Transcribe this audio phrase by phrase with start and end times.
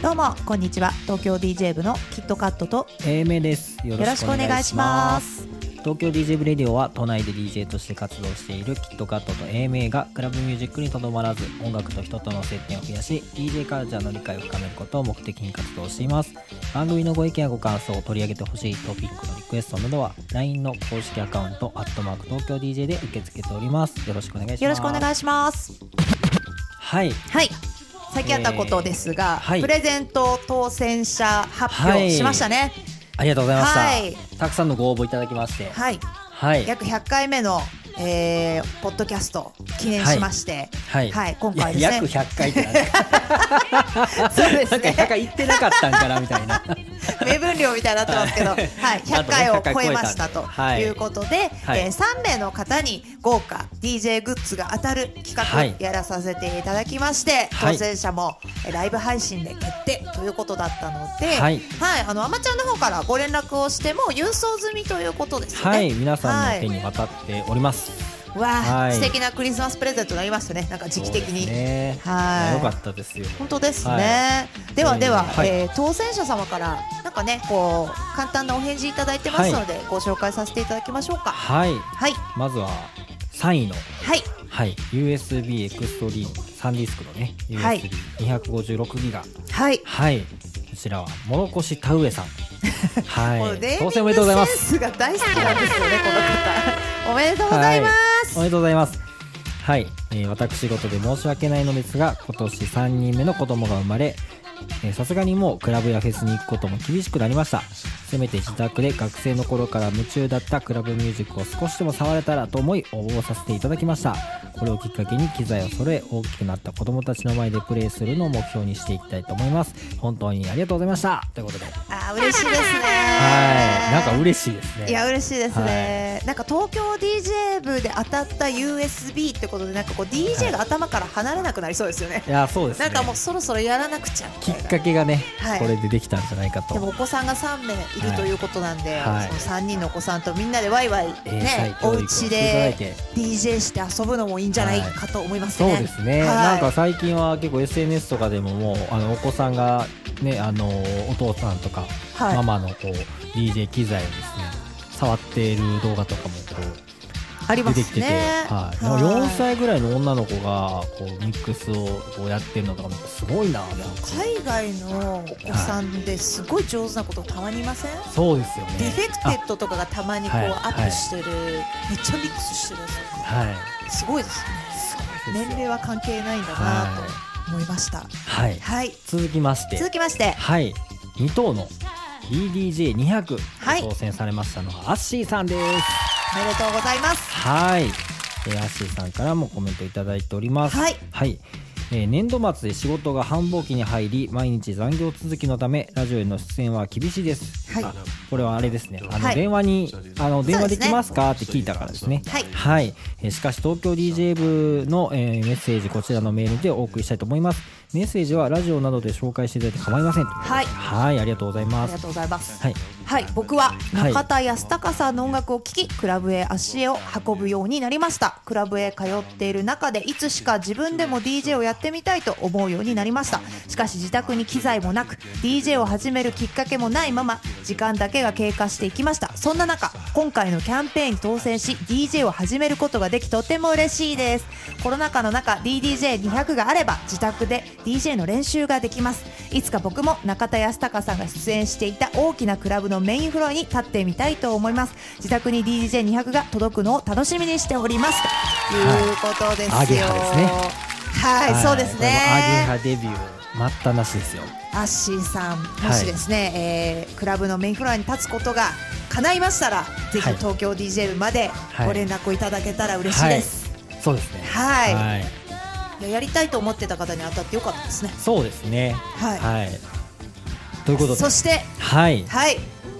[0.00, 0.90] どうもこんにちは。
[1.02, 3.76] 東京 DJ 部のキットカットと英明です。
[3.86, 5.57] よよろしくお願いします
[5.88, 16.34] 東京 DJ ブレディオは都内で DJ として活動しているキットカットと英明がクラブミュージックにとどまらず音楽と人との接点を増やし DJ カルチャーの理解を深めることを目的に活動しています
[16.74, 24.06] 番組のご意見やご感想を取り上げてほしいトピックのリクエストなどは LINE の公式アカウント「アットマーク東京 DJ」で受け付けております。
[24.06, 24.64] よろしくお願いします。
[24.64, 25.72] よろしくお願いします
[26.80, 27.48] はいはい。
[28.12, 29.60] 最近あったことですが、えーはい。
[29.62, 32.72] プレゼント当選者発表しましたね
[33.18, 34.16] ありがとうございました、はい。
[34.38, 35.70] たくさんのご応募いただきまして。
[35.70, 35.98] はい、
[36.30, 36.66] はい。
[36.68, 37.60] 約100回目の、
[38.00, 40.68] えー、ポッドキャスト記念しまして。
[40.90, 41.36] はい、はい。
[41.38, 41.94] 今回ですね。
[41.94, 46.62] 約100回ってな そうですなんか100ね回行ってなかったんかなみたいな。
[47.26, 48.68] 目分量みたいになってますけど、はい、
[49.04, 50.82] 100回を超えましたとはい。
[50.82, 51.80] いうことで、はい。
[51.80, 55.74] えー3名の方に豪華 DJ グッズが当たる企はい。
[55.80, 57.72] 画やらさせていただきまして、はい。
[57.72, 61.60] 当選者もえーライブ配信で決定ということだったので、はい。
[62.06, 65.70] あのアマちゃんの方からご連絡をしても郵送済みということですね。
[65.70, 65.90] はい。
[65.92, 67.87] 皆さんの手に渡っております、
[68.36, 68.92] わあ、はい。
[68.94, 70.66] 素敵なクリスマスプレゼントになりましたね。
[70.70, 71.46] なんか時期的に。
[71.46, 71.98] ね。
[72.04, 72.46] はい。
[72.48, 73.26] やよかったですよ。
[73.38, 74.48] 本当ですね。
[74.68, 75.48] はではでは、えい。
[75.62, 81.30] えー当選者様からなんかねこう簡単なお返事いただいてますので、ご紹介させていただきましょうか。
[81.30, 81.74] はい。
[81.74, 82.12] はい。
[82.36, 82.68] まずは
[83.32, 84.22] 3位のはい。
[84.48, 84.74] はい。
[84.92, 87.80] USB エクストリーム3ディスクのねはい。
[88.18, 89.22] USB256 ギガ。
[89.50, 89.80] はい。
[89.84, 90.20] はい。
[90.20, 90.26] こ
[90.78, 92.24] ちらはもろこし田植えさん
[93.04, 97.12] はい当選おめでとうございますセンスが大好きなんですよねこの方。
[97.12, 97.88] おめでとうございま
[98.26, 98.36] す。
[98.36, 99.00] おめでとうございます。
[99.64, 104.37] はい、えー私事で申し訳ないのですが、今年3人目の子供が生まれ、えー
[104.92, 107.62] さすがにもうクラブやフェスに行くことも厳しくなりました。
[108.08, 114.16] せめて自宅で学生の頃から夢中だったクラブミュージックを少しでも触れたらと思い応募させていただきました。
[114.58, 119.74] これをきっかけに機材を揃え大きくなった子供たちの前でプレイするのを目標にしていきたいと思います。
[119.98, 121.22] 本当にありがとうございました。
[121.34, 122.78] ということで、はい、あー嬉しいですね。
[123.92, 124.88] なんか嬉しいですね。
[124.88, 132.86] いや嬉しいですね、なんか東京 DJ 部で当たった USB ってことでなんかこう DJ が頭から離れなくなりそうですよね、いや、そうですね。
[132.86, 135.58] なんかもうそろそろやらなくちゃみきっかけがね、はい。
[135.58, 136.74] これでできたんじゃないかと。
[136.74, 139.28] でもお子さんが3名いるということなんで、はい。
[139.28, 145.80] その3人のお子さんとみんなでワイワイ、英ね才、お教育をしてい家でて DJ して遊ぶのもいいんじゃないかと思いますそうね。
[145.80, 146.28] ですね、はい。
[146.28, 149.86] なんか最近は結構 SNS とかでももうあのお子さんが
[150.22, 150.68] ねあの
[151.10, 152.36] お父さんとか、はい。
[152.36, 154.24] ママのこう DJ 機材をですね
[154.92, 156.54] 触っている動画とかもこ
[157.48, 158.46] ありますう出てきてて、ね。
[158.48, 158.84] はい。
[158.84, 159.02] はい。
[159.02, 161.86] 4歳ぐらいの女の子がこうミックスを
[162.16, 163.62] こうやってるのとかすごいな
[164.44, 168.72] 海外のお子さんですごい上手なことたまにいません、そうですよね。
[168.78, 170.50] ディフェクテッドとかがたまにこうはい。
[170.50, 173.22] アップしてる、めっちゃミックスしてるやつとか。
[173.22, 173.90] はい。
[173.90, 174.68] すごいですね。
[175.32, 178.06] 年齢は関係ないんだなと思いました。
[178.26, 178.58] はい。
[178.60, 178.92] はい。
[179.06, 179.78] 続きまして。
[179.78, 180.74] 続きまして、はい。
[181.16, 181.66] 2等の
[182.30, 183.82] EDJ200 はい。
[183.82, 187.30] 当選されましたのはアッシーさんですおめでとうございます。
[187.32, 190.76] はい、えー、アッシーさんからもコメントいただいております。
[190.76, 190.96] はい、
[191.90, 197.84] えー年度末で仕事が繁忙期に入り毎日残業続きのためラジオへの出演は厳しいです、はい。
[197.84, 197.94] あ
[198.28, 199.00] これはあれですね。
[199.10, 199.34] あの、はい。
[199.36, 199.90] 電話に
[200.20, 201.30] あの電話できますか？
[201.30, 202.22] って聞いたからですね。
[202.52, 202.94] はい。
[203.22, 207.62] えーしかし東京 DJ 部の、えーメッセージこちらのメールでお送りしたいと思います
[207.94, 212.62] メッセージはラジオなどで紹介していただいて構いませんはいはいありがとうございますありがとうございます。
[212.62, 218.42] はいはい、僕ははい中田康隆さんの音楽を聴き、クラブへ足を運ぶようになりました。
[218.44, 223.40] クラブへ通っている中で、いつしか自分でも DJ をやってみたいと思うようになりました。
[223.66, 229.34] しかし自宅に機材もなく、DJ を始めるきっかけもないまま、時間だけが経過していきました。
[229.34, 234.44] そんな中、今回のキャンペーンに当選し、DJ を始めることができ、とても嬉しいです。
[234.82, 239.24] コロナ禍の中、DDJ200 があれば、自宅で DJ の練習ができます。
[239.50, 244.94] いつか僕も中田康隆さんが出演していた大きなクラブのメインフロアに立ってみたいと思います。
[245.16, 248.22] 自宅に DJ200 が届くのを楽しみにしております。
[248.70, 250.88] ということですよ、アゲハですね。
[251.22, 254.42] はい、そうですこれもアゲねハデビュー待ったなしですよ。
[254.74, 258.64] アッシーさんもしですね、えークラブのメインフロアに立つことが
[259.08, 260.36] 叶いましたらぜひはい。
[260.36, 263.70] 東京 DJ 部まではいご連絡をいただけたら嬉しいです、
[264.02, 264.42] そうですね。
[264.44, 264.94] はい。
[264.94, 265.37] はいい
[266.00, 268.12] ややりたいと思ってた方に当たってよかったですね。
[268.18, 268.92] そうですね。
[268.92, 269.38] はい。
[269.38, 269.70] はい。
[270.84, 271.16] ということで。
[271.20, 272.24] そしてはい。
[272.26, 272.58] はい。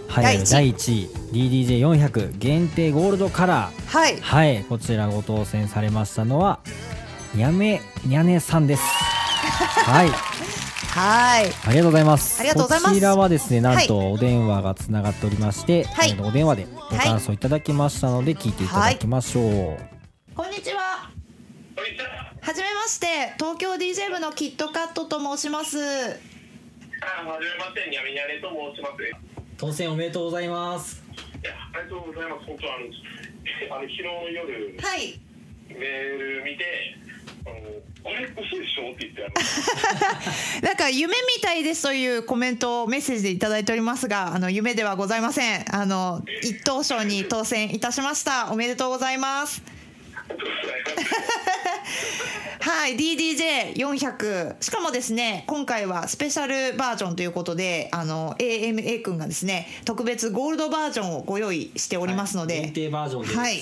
[0.08, 1.18] はい、第一第1位。
[1.32, 3.98] DDJ400 限定ゴールドカラー。
[3.98, 4.20] はい。
[4.20, 4.64] はい。
[4.64, 6.60] こちらご当選されましたのは
[7.34, 8.82] にゃめにゃねさんです。
[9.84, 10.10] はい。
[10.98, 11.44] はい。
[11.66, 12.40] ありがとうございます。
[12.40, 12.94] ありがとうございます。
[12.94, 16.10] こちらはですね、なんとはお電話がつながっておりまして、はい。
[16.10, 19.44] えーお電話でご感想いただきましたので、聞いていただきましょう。
[20.34, 21.10] こんにちは。
[21.76, 22.17] こんにちは。
[22.48, 26.16] はじめまして東京 DJ 部のキットカットと申しますあ、は
[27.38, 29.04] じめまして、にゃみにゃねと申します。
[29.04, 29.12] い
[29.58, 31.02] 当選おめでとうございます。
[31.42, 32.46] や、ありがとうございます。
[32.46, 35.20] 本当あの、あの昨日の夜はい
[35.68, 36.64] メール見て、
[37.44, 40.62] あの、あれ嘘でしょって言ってあの。
[40.68, 49.62] なんか夢みたいですというコメントをメッセージでいただいておりますがあの夢ではございませんあの一等賞に当選いたしましたおめでとうございます
[52.88, 63.36] はい DDJ400 しかもですね今回はスペシャルバージョンということであの AMA 君がですね特別ゴールドバージョンをご用意しておりますので、限定バージョンです。
[63.36, 63.60] はい。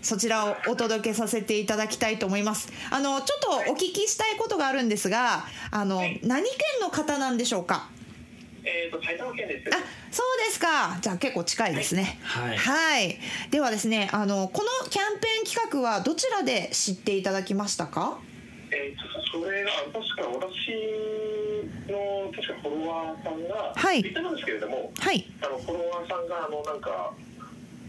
[0.00, 2.68] そちらをお届けさせていただきたいと思います。
[2.92, 7.88] あのちょっとお聞きしたいことがあるんですが、あの何県の方なんでしょうか？
[8.62, 9.70] えっと、埼玉県です。
[9.74, 9.78] あ、
[10.12, 10.98] そうですか。
[11.00, 12.20] じゃあ結構近いですね。
[12.22, 13.18] はいはい。
[13.50, 18.18] ではですね、あのこのキャンペーン企画はどちらで知っていただきましたか？
[18.72, 20.72] えっと、それが、確か私
[21.92, 25.24] の、確かフォロワーさんが、はい言ってたんですけれども、はい。
[25.42, 27.12] あの、フォロワーさんが、あの、なんか、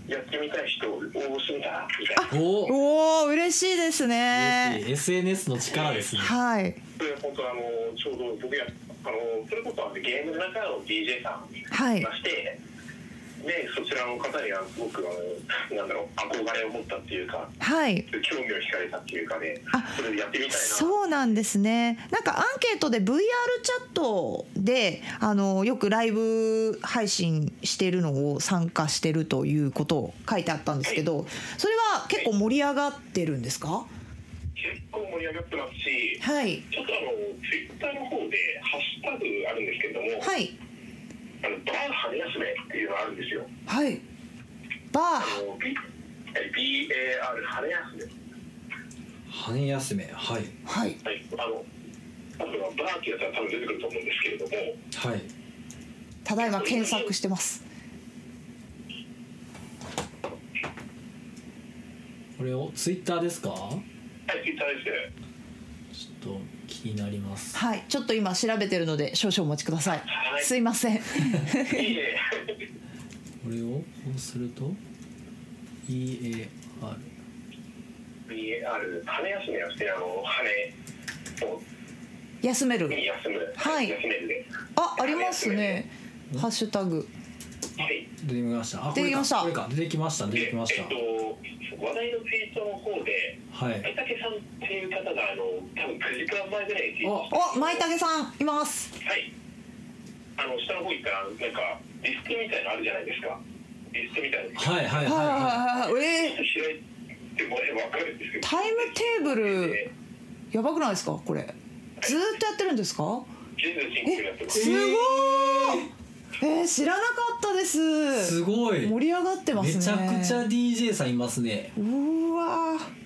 [0.08, 2.46] やってみたい人を応募してみたら、みたいな。
[2.46, 3.28] おお。
[3.28, 4.84] 嬉しいですね。
[4.88, 6.22] SNS の力ですね。
[6.22, 6.76] はい。
[6.98, 7.62] それ本当あの
[7.98, 8.66] ちょうど僕や
[9.04, 12.60] あのそれこそあのゲームの中の DJ さんはいいまして、
[13.46, 18.06] でそちらの方にはすごくあのなんだろう憧れを持ったっていうかはい。
[18.30, 20.58] 興味を惹かれたっていうかねあそれでやってみたいな。
[20.58, 21.98] そうなんですね。
[22.12, 31.26] なんかアンケートで VR チャットであのよくライブ配信してるのを参加してるということを書いてあったんですけど
[31.58, 33.86] それは結構盛り上がってるんですか？
[34.56, 37.12] 結構盛り上がってますしはいちょっとあの
[37.50, 40.58] ツイッターの方でハッシュタグあるんですけれども、はい
[41.46, 44.00] あのバー羽休めっていうのがあるんですよはい
[44.92, 45.76] バあーの B-
[46.34, 48.04] BAR 羽休め
[49.30, 50.04] 羽休め。
[50.14, 50.44] はい。
[50.66, 51.66] はいはいあの
[52.40, 54.52] あとはバーってやったら多分出てくると思うんですけれども
[55.12, 55.22] はい。
[56.24, 57.64] ただいま検索してます
[62.38, 63.50] これをツイッターですか？
[63.50, 65.23] はいツイッターです
[65.94, 67.56] ちょっと気になります。
[67.56, 70.00] はいちょっと今調べてるので少々お待ちください。
[70.00, 70.44] はい。
[70.44, 70.96] すいません。
[70.96, 71.02] いい
[71.98, 72.18] え。
[73.46, 73.84] これをこ
[74.16, 74.74] うすると
[75.88, 76.48] EAR
[78.28, 81.62] BAR 羽休めをしてあの羽を。
[82.42, 82.88] 休める。
[82.90, 83.90] に休む、はい。
[83.90, 84.46] 休めるで。
[84.76, 85.90] あありますね。
[86.38, 87.08] ハッシュタグ
[87.78, 88.08] はい。
[88.24, 88.90] 出てきました。
[88.90, 89.46] あ、出てきました。
[89.70, 90.26] 出てきました。
[90.28, 90.82] 出てできました。
[90.84, 90.90] えっ。
[90.90, 90.96] と
[91.84, 93.82] 話題のツイートの方ではい。
[93.82, 95.44] 舞竹さんっていう方があの
[95.76, 98.94] 多分9時間前ぐらいにツイートしてお舞竹さんいます。
[99.04, 99.34] はい。
[100.38, 103.40] あの下の方行ったらなんかリストみたいのあるじゃないですか。
[103.92, 105.16] リストみたいなはいはいはいはい。
[105.16, 105.48] はいは
[105.86, 109.92] はいはいえー開いてもらえば分かるんですけどタイムテーブルで
[110.52, 111.42] やばくないですかこれ。
[112.02, 113.24] ずーっとやってるんですか？
[113.62, 114.60] 全然進行になってます。
[114.62, 114.84] すごーい。
[114.86, 115.90] えー、
[116.68, 117.06] 知らなか
[117.38, 117.78] ったです。
[117.78, 118.24] い。
[118.24, 118.88] すごい。
[118.88, 119.76] 盛り上がってますね。
[119.76, 121.72] めちゃくちゃ DJ さんいますね。
[121.78, 123.04] うーわー。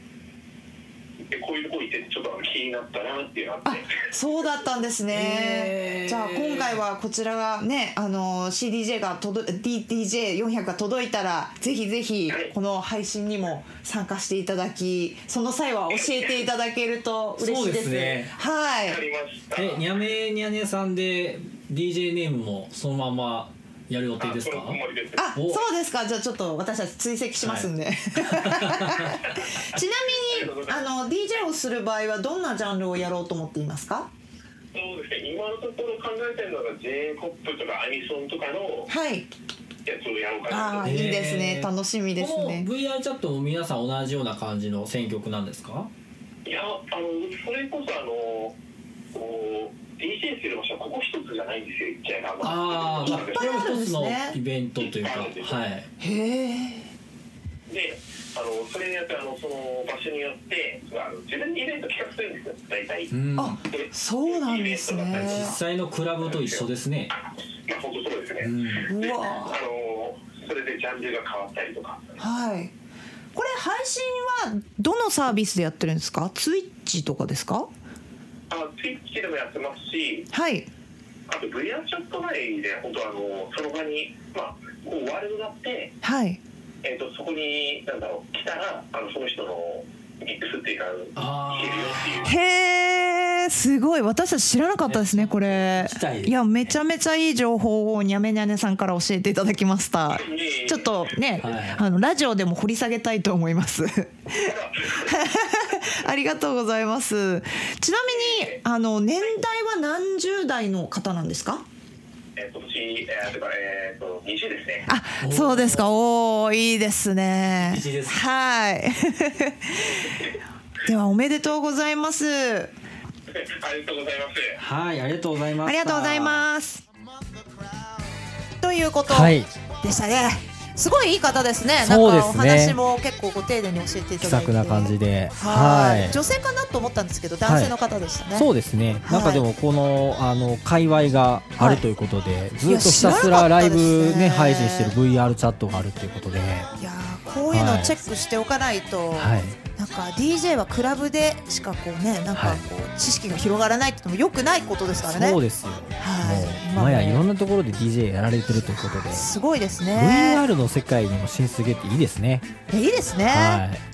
[1.29, 3.81] でこういうとこ行ってちょっとあの気になったなっていうのがああって。
[4.11, 6.09] そうだったんですね、へー。
[6.09, 17.83] じゃあ今回はこちらがねあの CDJ が届 DDJ400 が届いたらぜひぜひこの配信にも参加していただきその際は教えていただけると嬉しいです。
[17.83, 18.29] そうですね。
[18.37, 18.89] はい。
[18.89, 19.61] わかりました。
[19.61, 21.39] え、にゃめにゃねさんで
[21.71, 23.49] DJ ネームもそのまま
[23.89, 24.57] やる予定ですか？
[25.17, 26.05] あそうですか。
[26.05, 28.23] じゃあちょっと私たち追跡しますんで、 ちな
[30.45, 34.09] みにあの DJ をする場合はどんなジャンルをやろうと思っていますか？
[34.73, 35.31] そうですね。
[35.33, 39.25] 今のところ考えてるのが j コップとかアニソンとかのはい。
[39.85, 40.81] やつをやろうかあなと。
[40.83, 41.61] あいいですね。
[41.63, 45.87] 楽しみですこのね VR チャットも皆さん同じような感じの選曲なんですか？
[46.45, 46.65] いやあ
[46.99, 47.07] の
[47.45, 48.11] それこそあの
[49.13, 55.83] こう DJ する場所はここ一つじゃないんですよ言っちゃえばああ、いっぱいあるんですねこれも一つのイベントというか、はい。
[55.99, 56.87] へえ
[57.73, 57.97] で
[58.35, 62.55] あのそれによってあのその場所によってあの自分でイベント企画するんですよ。
[62.69, 63.39] 大体、うん。
[63.39, 65.03] あでそうなんですね。
[65.27, 67.09] 実際のクラブと一緒ですね。
[67.09, 67.15] ま
[67.75, 69.03] あ本当そうですね、うん。
[69.05, 69.25] うわ。
[69.47, 70.15] あの
[70.47, 71.99] それでジャンルが変わったりとか。
[72.15, 72.69] はい。
[73.33, 74.03] これ配信
[74.45, 76.31] はどのサービスでやってるんですか？
[76.33, 77.67] ツイッチとかですか？
[78.49, 80.65] あツイッチでもやってますしはい。
[81.29, 86.39] あと VR チャット内で本当あのその場にまあこうワールドがあってはい。
[86.83, 89.83] えー、とそこになんだろう来たらあのその人の
[90.19, 90.85] ミックスっていうか
[91.15, 91.67] あー。
[91.67, 92.41] 聞けるよっていう。
[92.41, 94.01] へえー、すごい。
[94.01, 95.87] 私たち知らなかったですねこれ。
[96.25, 100.19] いやめちゃめちゃいい情報をにゃめにゃねさんから教えていただきました。
[100.67, 101.75] ちょっとね、はい。
[101.77, 103.83] あのラジオでも掘り下げたいと思います
[106.05, 107.41] ありがとうございます。
[107.81, 107.97] ちな
[108.41, 111.59] みにあの年代は何十代の方なんですか？
[112.35, 114.85] えー、今年、えー、とか、えー、と20ですね。
[114.87, 115.89] あそうですか。
[115.89, 117.75] おおいいですね。
[117.81, 118.03] す。
[118.03, 118.91] はい。
[120.87, 122.25] ではおめでとうございます。
[122.27, 122.69] あ
[123.73, 124.73] りがとうございます。
[124.75, 126.83] はいありがとうございますありがとうございます。
[128.61, 129.45] ということはい。
[129.83, 130.29] でしたね、
[130.77, 131.85] すごいいい方ですね。
[131.89, 134.47] なんかお話も結構ご丁寧に教えてい気ただいて。
[134.47, 135.29] さくな感じで。
[135.33, 136.13] はい。
[136.13, 139.11] 女性かなと思ったんですけど男性の方でしたね、そうですね、はい。
[139.13, 146.41] なんかでもこのあの界隈があるということで、ずっとひたすらライブね配信してる VR チャットがあるということで、い
[146.83, 149.43] やーこういうのをチェックしておかないと、はい、
[149.77, 155.29] なんか DJ はクラブでしかこうねなんかこう知識が広がらないってのも良くないことですからね。
[155.29, 156.75] そうですよ、はい。
[156.75, 160.35] もやいろんなところで DJ やられてるということで、すごいですね。
[160.35, 162.41] VR の世界にも進出げっていいですね。
[162.73, 163.25] いいですね、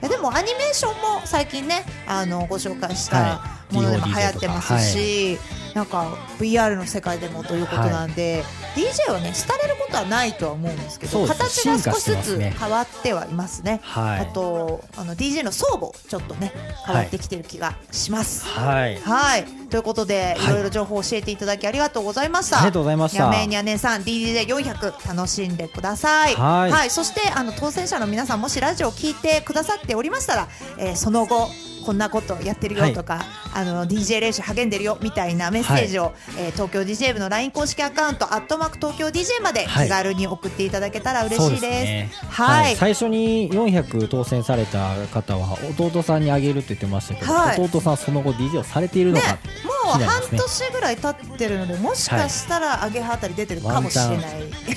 [0.01, 0.09] はい。
[0.09, 3.75] でもアニメーションも最近ねあのご紹介したはい。
[3.75, 5.37] ものでも流行ってますし、
[5.73, 8.43] なんか VR の世界でもということなんで、
[8.75, 13.79] DJ はね廃れることはないとは思うんですけど形が少しずつ変わってはいますね。
[13.83, 14.19] はい。
[14.21, 16.51] あとあの DJ の装備ちょっとね
[16.85, 18.45] 変わってきてる気がします。
[18.45, 20.51] はい、はい、ということで、はい。
[20.51, 22.57] いろいろ情報を教えていただきありがとうございました。
[22.57, 23.23] ありがとうございました。
[23.23, 26.35] やめにゃねさん DJ400 楽しんでください。
[26.35, 26.89] はい。
[26.91, 31.49] そしてあの当選者の皆さんもしラジオを聞いてくださっておりましたら、えーその後
[31.83, 33.21] こんなことやってるよとか、
[33.53, 39.87] あの DJ 練習励んでるよみたいなメッセージを、えー東京 DJ 部の LINE 公式アカウントアットマーク東京 DJ まではい。
[39.87, 41.61] 気軽に送っていただけたら嬉しいです。
[41.61, 42.11] ね。
[42.29, 42.75] はい。
[42.75, 47.59] 最初に400当選された方は弟さんにあげるって言ってましたけど、はい。
[47.59, 49.37] 弟さんその後 DJ をされているのねか、、
[49.95, 54.17] もう半年ぐらい経ってるのでもしかしたらアゲハあたり出てるかもしれない。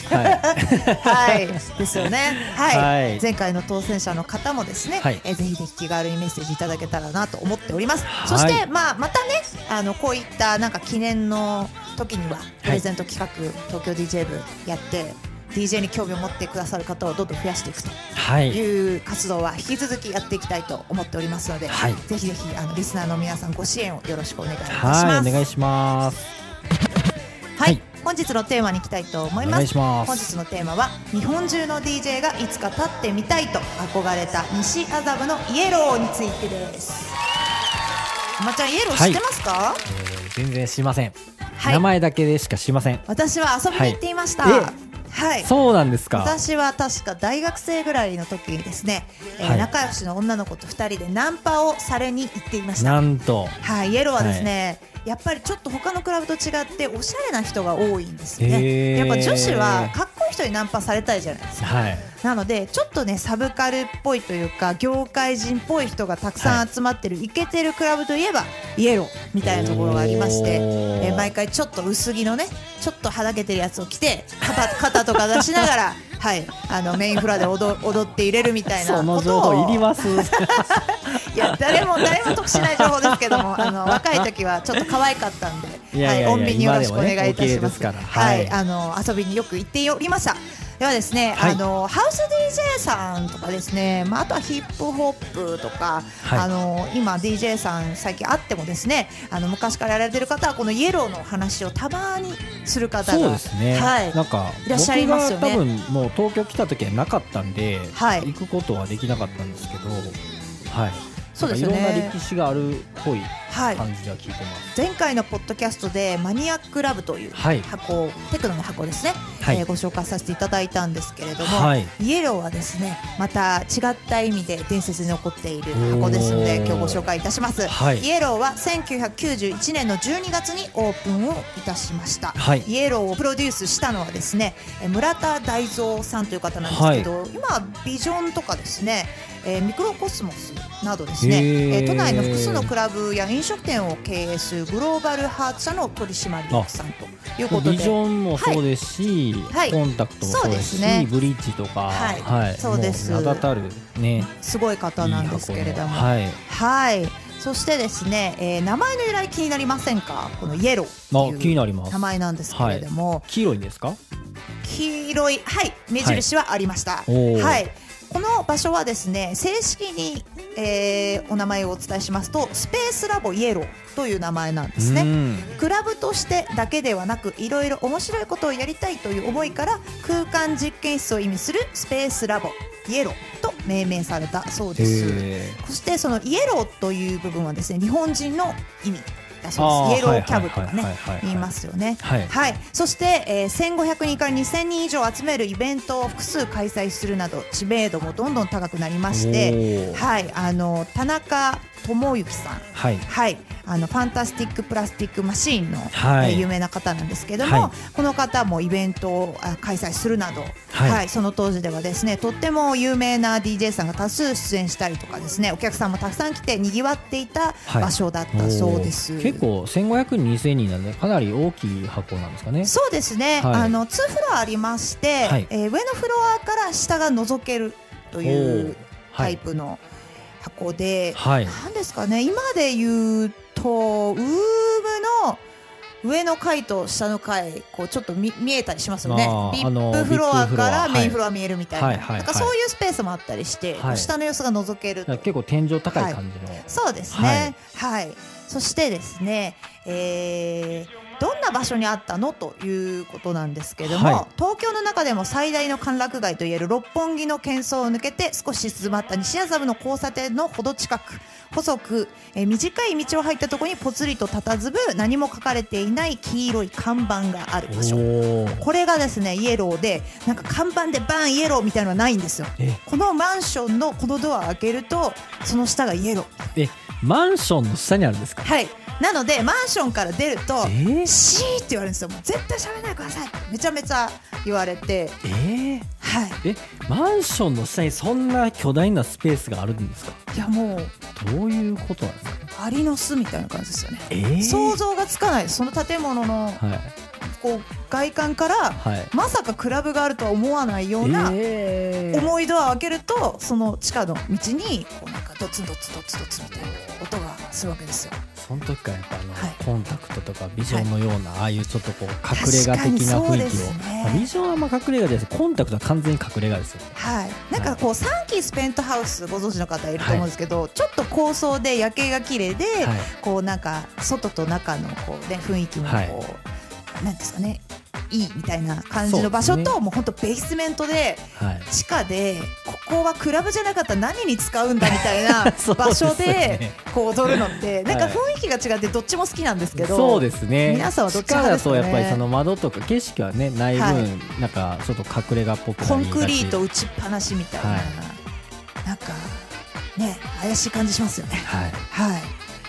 [0.07, 0.41] はい、
[1.03, 1.47] はい、
[1.79, 2.37] ですよね。
[2.57, 3.21] はい、はい。
[3.21, 5.21] 前回の当選者の方もですね、はい。
[5.25, 8.05] えーぜひぜひ気軽にメッセージいただけたらなと思っております。
[8.05, 13.27] はいそして、まあ、またね、あの、こういったなんか記念の時には、プレゼント企画、
[13.69, 15.15] 東京 DJ 部やって。
[15.51, 25.29] DJ に興味を持ってくださる方をどんどん増やしていくとはい、いう活動は引き続きやっていきたいと思っておりますので、はいぜひぜひあのリスナーの皆さんご支援をよろしくお願いいたしはい、ます。
[25.29, 26.27] お願いします。
[27.57, 29.75] はい、はい本日のテーマに行きたいと思いおます。
[29.75, 37.13] 本日のテーマは日本中の DJ がいつか立ってみたいと憧れた西麻布のイエローについてです。
[38.45, 41.13] まちゃんイエロー知ってますか、えー全然知りません、
[41.57, 41.73] はい。
[41.73, 43.01] 名前だけでしか知りません。
[43.09, 44.45] 私は遊びに行っていました。
[44.45, 44.86] はい
[45.17, 46.19] はい、そうなんですか。
[46.19, 49.07] 私は確か大学生ぐらいの時にですね、
[49.41, 49.59] えーはい。
[49.59, 52.93] 仲良しの女の子と2人でナンパをされに行っていました。
[52.93, 58.99] なんと、はい、イエローはですね、やっぱりちょっと他のクラブと違っておしゃれな人が多いんですよね。
[58.99, 61.67] やっぱ女子はかっ人にナンパされたいじゃないですか。
[61.67, 68.45] はい、なのでちょっとねサブカルっぽいというか業界人っぽい人がたくさん集まってるイケてるクラブといえば
[68.77, 72.47] イエローみたいなところがありまして、えー毎回ちょっと薄着のね
[72.81, 76.47] ちょっとはだけてるやつを着て肩肩とか出しながらはい。
[76.69, 79.41] あのメインフラで踊踊って入れるみたいなことを。
[79.41, 80.03] 報いります。
[81.37, 85.69] いや誰も誰も得しない情報ですけども あの若い時はちょっと可愛かったんで
[86.07, 90.37] はい、穏便によろしくお願いいたしまですは、はいいあの遊びによく行っておりました
[90.79, 91.53] ではですね、はい。
[91.53, 96.39] あのハウス DJ さんとかですね、まあ、あとはヒップホップとか、はい。
[96.39, 103.77] あの今 DJ さん最近あってもですねあの昔からやられてる方はこのイエローの話をたまにする方がそうですね。
[103.79, 104.15] はい。
[104.15, 105.53] なんかいらっしゃいますよね。
[105.53, 108.33] 多分もう東京来た時はなかったんで、はい。
[108.33, 109.89] 行くことはできなかったんですけど、
[110.71, 111.16] はい。
[111.37, 111.79] そうですよね。
[111.79, 113.77] いろんな歴史があるっぽいはい。
[113.77, 114.81] 感じでは聞いてます。
[114.81, 117.61] 前回のポッドキャストでマニアックラブというはい。
[117.61, 119.13] 箱、テクノの箱ですね、
[119.43, 119.59] はい。
[119.59, 121.87] えーご紹介させていただいたんですけれども、はい。
[122.01, 127.99] イエローはですねまた違った意味で伝説に残っている箱ですので今日ご紹介いたします、はい。
[127.99, 132.63] イエローは1991年の12月にオープンをいたしました、はい。
[132.67, 139.07] イエローをプロデュースしたのはですねえー村田大蔵さんという方なんですけど、今ビジョンとかですね、
[139.47, 140.53] えーミクロコスモス
[140.85, 147.07] などですね、えー都内の複数のクラブや飲食店を経営するグローバルハーツ社の取締役さんと
[147.41, 147.71] いうことで。
[147.71, 149.71] ビジョンもそうですし、はい。
[149.71, 151.07] コンタクトもそうですし、ね。
[151.09, 152.57] ブリッジとか、はい。
[152.59, 153.13] そうです。
[153.13, 153.63] も名だたる
[153.99, 155.95] ね、すごい方なんですけれども。
[155.95, 156.31] いいはい。
[156.49, 157.09] はい。
[157.39, 160.31] そしてですね、えー名前の由来気になりませんか？
[160.41, 161.93] このイエローあっていう気になります。
[161.93, 163.95] 名前なんですけれども、黄色いんですか？
[164.65, 165.41] 黄色い。
[165.45, 165.73] はい。
[165.91, 167.41] 目印はありました、おー。
[167.41, 167.71] はい
[168.13, 170.25] この場所はですね正式に、
[170.57, 175.03] えーお名前をお伝えしますとスペースラボイエローという名前なんですね。
[175.03, 175.39] うん。
[175.59, 182.51] クラブとしてだけではなくいろいろ面白いことをやりたいという思いから空間実験室を意味するスペースラボ
[182.89, 185.05] イエローと命名されたそうです。
[185.09, 189.01] へそしてそのイエローという部分はですね日本人の意味
[189.47, 190.85] だそうあーですイエローキャブとかね
[191.23, 191.97] 言いますよね。
[192.01, 192.27] はい。
[192.27, 200.31] はい、そして、えー1500人から2000人以上集めるイベントを複数開催するなど知名度もどんどん高くなりましてはい。
[200.35, 202.61] あの田中智之さん。
[202.73, 202.97] はい。
[202.97, 206.33] はい、あのファンタスティック・プラスティック・マシーンの、はい。
[206.33, 207.71] えー有名な方なんですけども、はい。
[207.93, 210.43] この方もイベントをあ開催するなど、
[210.73, 210.91] はい。
[210.91, 211.09] はい。
[211.09, 217.83] その当時ではですねとっても有名な DJ さんが多数出演したりとかですねお客さんもたくさん来てにぎわっていたはい。
[217.83, 219.19] 場所だったそうです。
[219.21, 222.65] 結構1500人2000人なんでかなり大きい箱なんですかね。
[222.65, 223.55] そうですね、はい。
[223.55, 225.47] あの2フロアありまして、はい。
[225.51, 227.75] えー上のフロアから下が覗ける
[228.13, 228.77] という
[229.17, 229.79] タイプの
[230.51, 231.47] 箱で、はい。
[231.47, 234.23] なんですかね今で言うとウーム
[235.25, 235.39] の
[236.05, 239.27] 上の階と下の階こうちょっと見見えたりしますよね。
[239.53, 240.93] ビップフロアからはい。
[240.93, 242.17] メインフロア見えるみたいな,、はいはいはい。
[242.19, 243.97] なんかそういうスペースもあったりして、はい。
[243.97, 245.19] 下の様子が覗けると。
[245.19, 247.57] 結構天井高い感じの、そうですね。
[247.75, 248.13] はい、
[248.47, 254.27] そしてですね、えーどんな場所にあったのということなんですけども、はい。
[254.37, 261.21] 東京の中でも最大の歓楽街といえる六本木の喧騒を抜けて少し静まった西麻布の交差点のほど近く
[261.55, 267.97] 細く、えー短い道を入ったところにぽつりと佇む何も書かれていない黄色い看板がある場所。
[268.61, 272.47] これがですねイエローでなんか看板でバーンイエローみたいなのはないんですよ。
[272.59, 272.77] え。
[272.85, 275.13] このマンションのこのドアを開けると
[275.45, 276.65] その下がイエロー。
[276.65, 276.69] え
[277.03, 278.43] マンションの下にあるんですか？
[278.43, 278.69] はい。
[279.01, 284.11] なのでマンションから出るとえーシーって言われるんですよもう絶対喋らないでくださいってめちゃめちゃ
[284.45, 285.81] 言われてえー。
[286.01, 286.31] はい。
[286.51, 286.57] え
[286.89, 290.13] マンションの下にそんな巨大なスペースがあるんですか？
[290.35, 290.87] いやもう
[291.33, 292.25] どういうことなんです
[292.57, 292.65] か？
[292.65, 294.43] アリの巣みたいな感じですよねえー。
[294.43, 295.49] 想像がつかない。
[295.49, 296.53] その建物のはい。
[297.43, 297.61] こう
[297.91, 299.07] 外観からはい。
[299.13, 302.21] まさかクラブがあるとは思わないようなえー。
[302.21, 304.21] 重いドアを開けるとその地下の道
[304.53, 306.69] にこうなんかドツンドツドツドツみたいな
[307.03, 308.13] 音がするわけですよ
[308.47, 309.65] その時からやっぱあの、はい。
[309.65, 314.03] コンタクトとかビジョンのような、ああいうちょっとこう隠れ家的な雰囲気を、ね。
[314.05, 315.27] まあビジョンはま隠れ家です。
[315.27, 316.81] コンタクトは完全に隠れ家ですよ。
[316.81, 322.99] ねはい、なんかこうサンキースペントハウスご存知の方いると思うんですけど、ちょっと高層で夜景が綺麗で、はい。
[323.21, 327.05] こうなんか外と中のこうね雰囲気もこう、はい。
[327.05, 327.61] なんですかね
[328.11, 331.61] いいみたいな感じの場所と、そうですもう本当ベースメントではい。
[331.71, 340.73] 地下でここはクラブじゃなかったら何に使うんだみたいな 場所でこう踊るのってなんかはい雰囲気が違ってどっちも好きなんですけど、そうですね。
[340.73, 341.59] 皆さんはどっちかね？
[341.59, 344.41] とやっぱりその窓とか景色はねない分、はい。
[344.41, 347.81] なんかちょっと隠れ家っぽくなコンクリート打ちっぱなしみたいな、はい。
[348.87, 349.07] なんか
[349.97, 351.37] ね怪しい感じしますよね。
[351.45, 351.73] はい。
[351.91, 352.23] はい。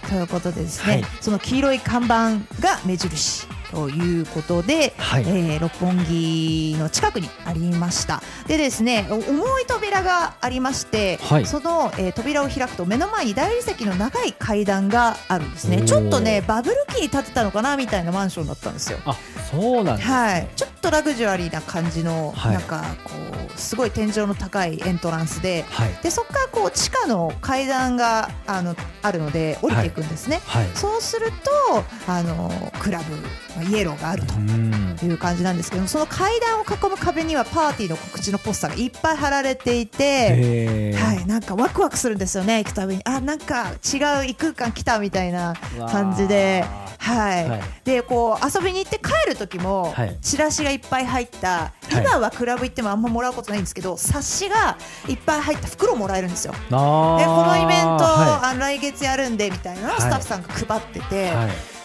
[0.09, 1.05] ということでですね、はい。
[1.21, 5.23] その黄色い看板が目印ということで、はい。
[5.23, 8.21] えー六本木の近くにありました。
[8.47, 11.45] でですね、お重い扉がありまして、はい。
[11.45, 15.81] その、えー扉を開くと目の前に大理石の長い階段があるんですね。
[15.83, 18.99] ちょっとねバブル期に建てたのかなみたいなマンションだったんですよ。
[19.05, 19.15] あ
[19.51, 22.53] そうなんね、はい、ちょっとラグジュアリーな感じの、はい。
[22.53, 23.11] なんかこ
[23.55, 25.93] うすごい天井の高いエントランスで、はい。
[26.01, 30.41] でそこからこう地下の階段があのあるので降りていくんですね。
[30.45, 30.67] はい。
[30.73, 34.77] そうするとあのクラブまあイエローがあるとうん。
[35.03, 40.93] いう感じなんですけどその階段を囲む壁にはパーティーの告知のポスターがいっぱい貼られていて。
[40.95, 43.01] はい、なんかワクワクするんですよね行くたびに。
[43.05, 45.55] あなんか違う異空間来たみたいな
[45.91, 46.63] 感じで。
[46.67, 47.61] わはい、はい。
[47.83, 50.17] でこう遊びに行って帰る時も、はい。
[50.21, 51.71] チラシがいっぱい入ったい。
[51.91, 56.53] 今はクラブ行ってもあんまもらうことないんですけど冊子がいっぱい入った袋もらえるんですよ。
[56.53, 60.01] でこのイベント、はあの来月やるんでみたいなのをはい。
[60.01, 61.76] スタッフさんが配ってて、いはい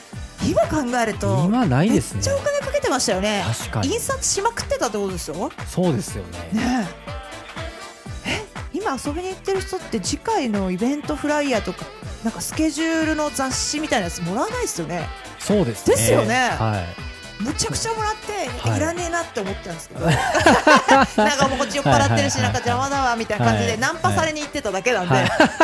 [0.48, 2.16] 今考えると今ないですね。
[2.16, 3.44] めっちゃお金かけてましたよね。
[3.46, 3.88] 確かに。
[3.88, 5.50] 印刷しまくってたってことですよ。
[5.66, 6.38] そうですよね。
[6.52, 6.88] ね
[8.24, 8.30] え。
[8.30, 11.84] え今遊びに行ってる人って次回のイベントフライヤーとか
[12.24, 15.06] なんかスケジュールの雑誌みたいなやつもらわないですよね。
[15.38, 15.96] そうですね。
[15.96, 16.34] ですよね。
[16.58, 17.11] はい
[17.42, 18.78] むちゃくちゃもらって、はい。
[18.78, 20.06] い、らねえなって思ってたんですけど。
[20.06, 23.80] なんかもうこっち酔っ払ってるしなんか邪魔だわみたいな感じではい。
[23.80, 25.14] ナンパされに行ってただけなんで、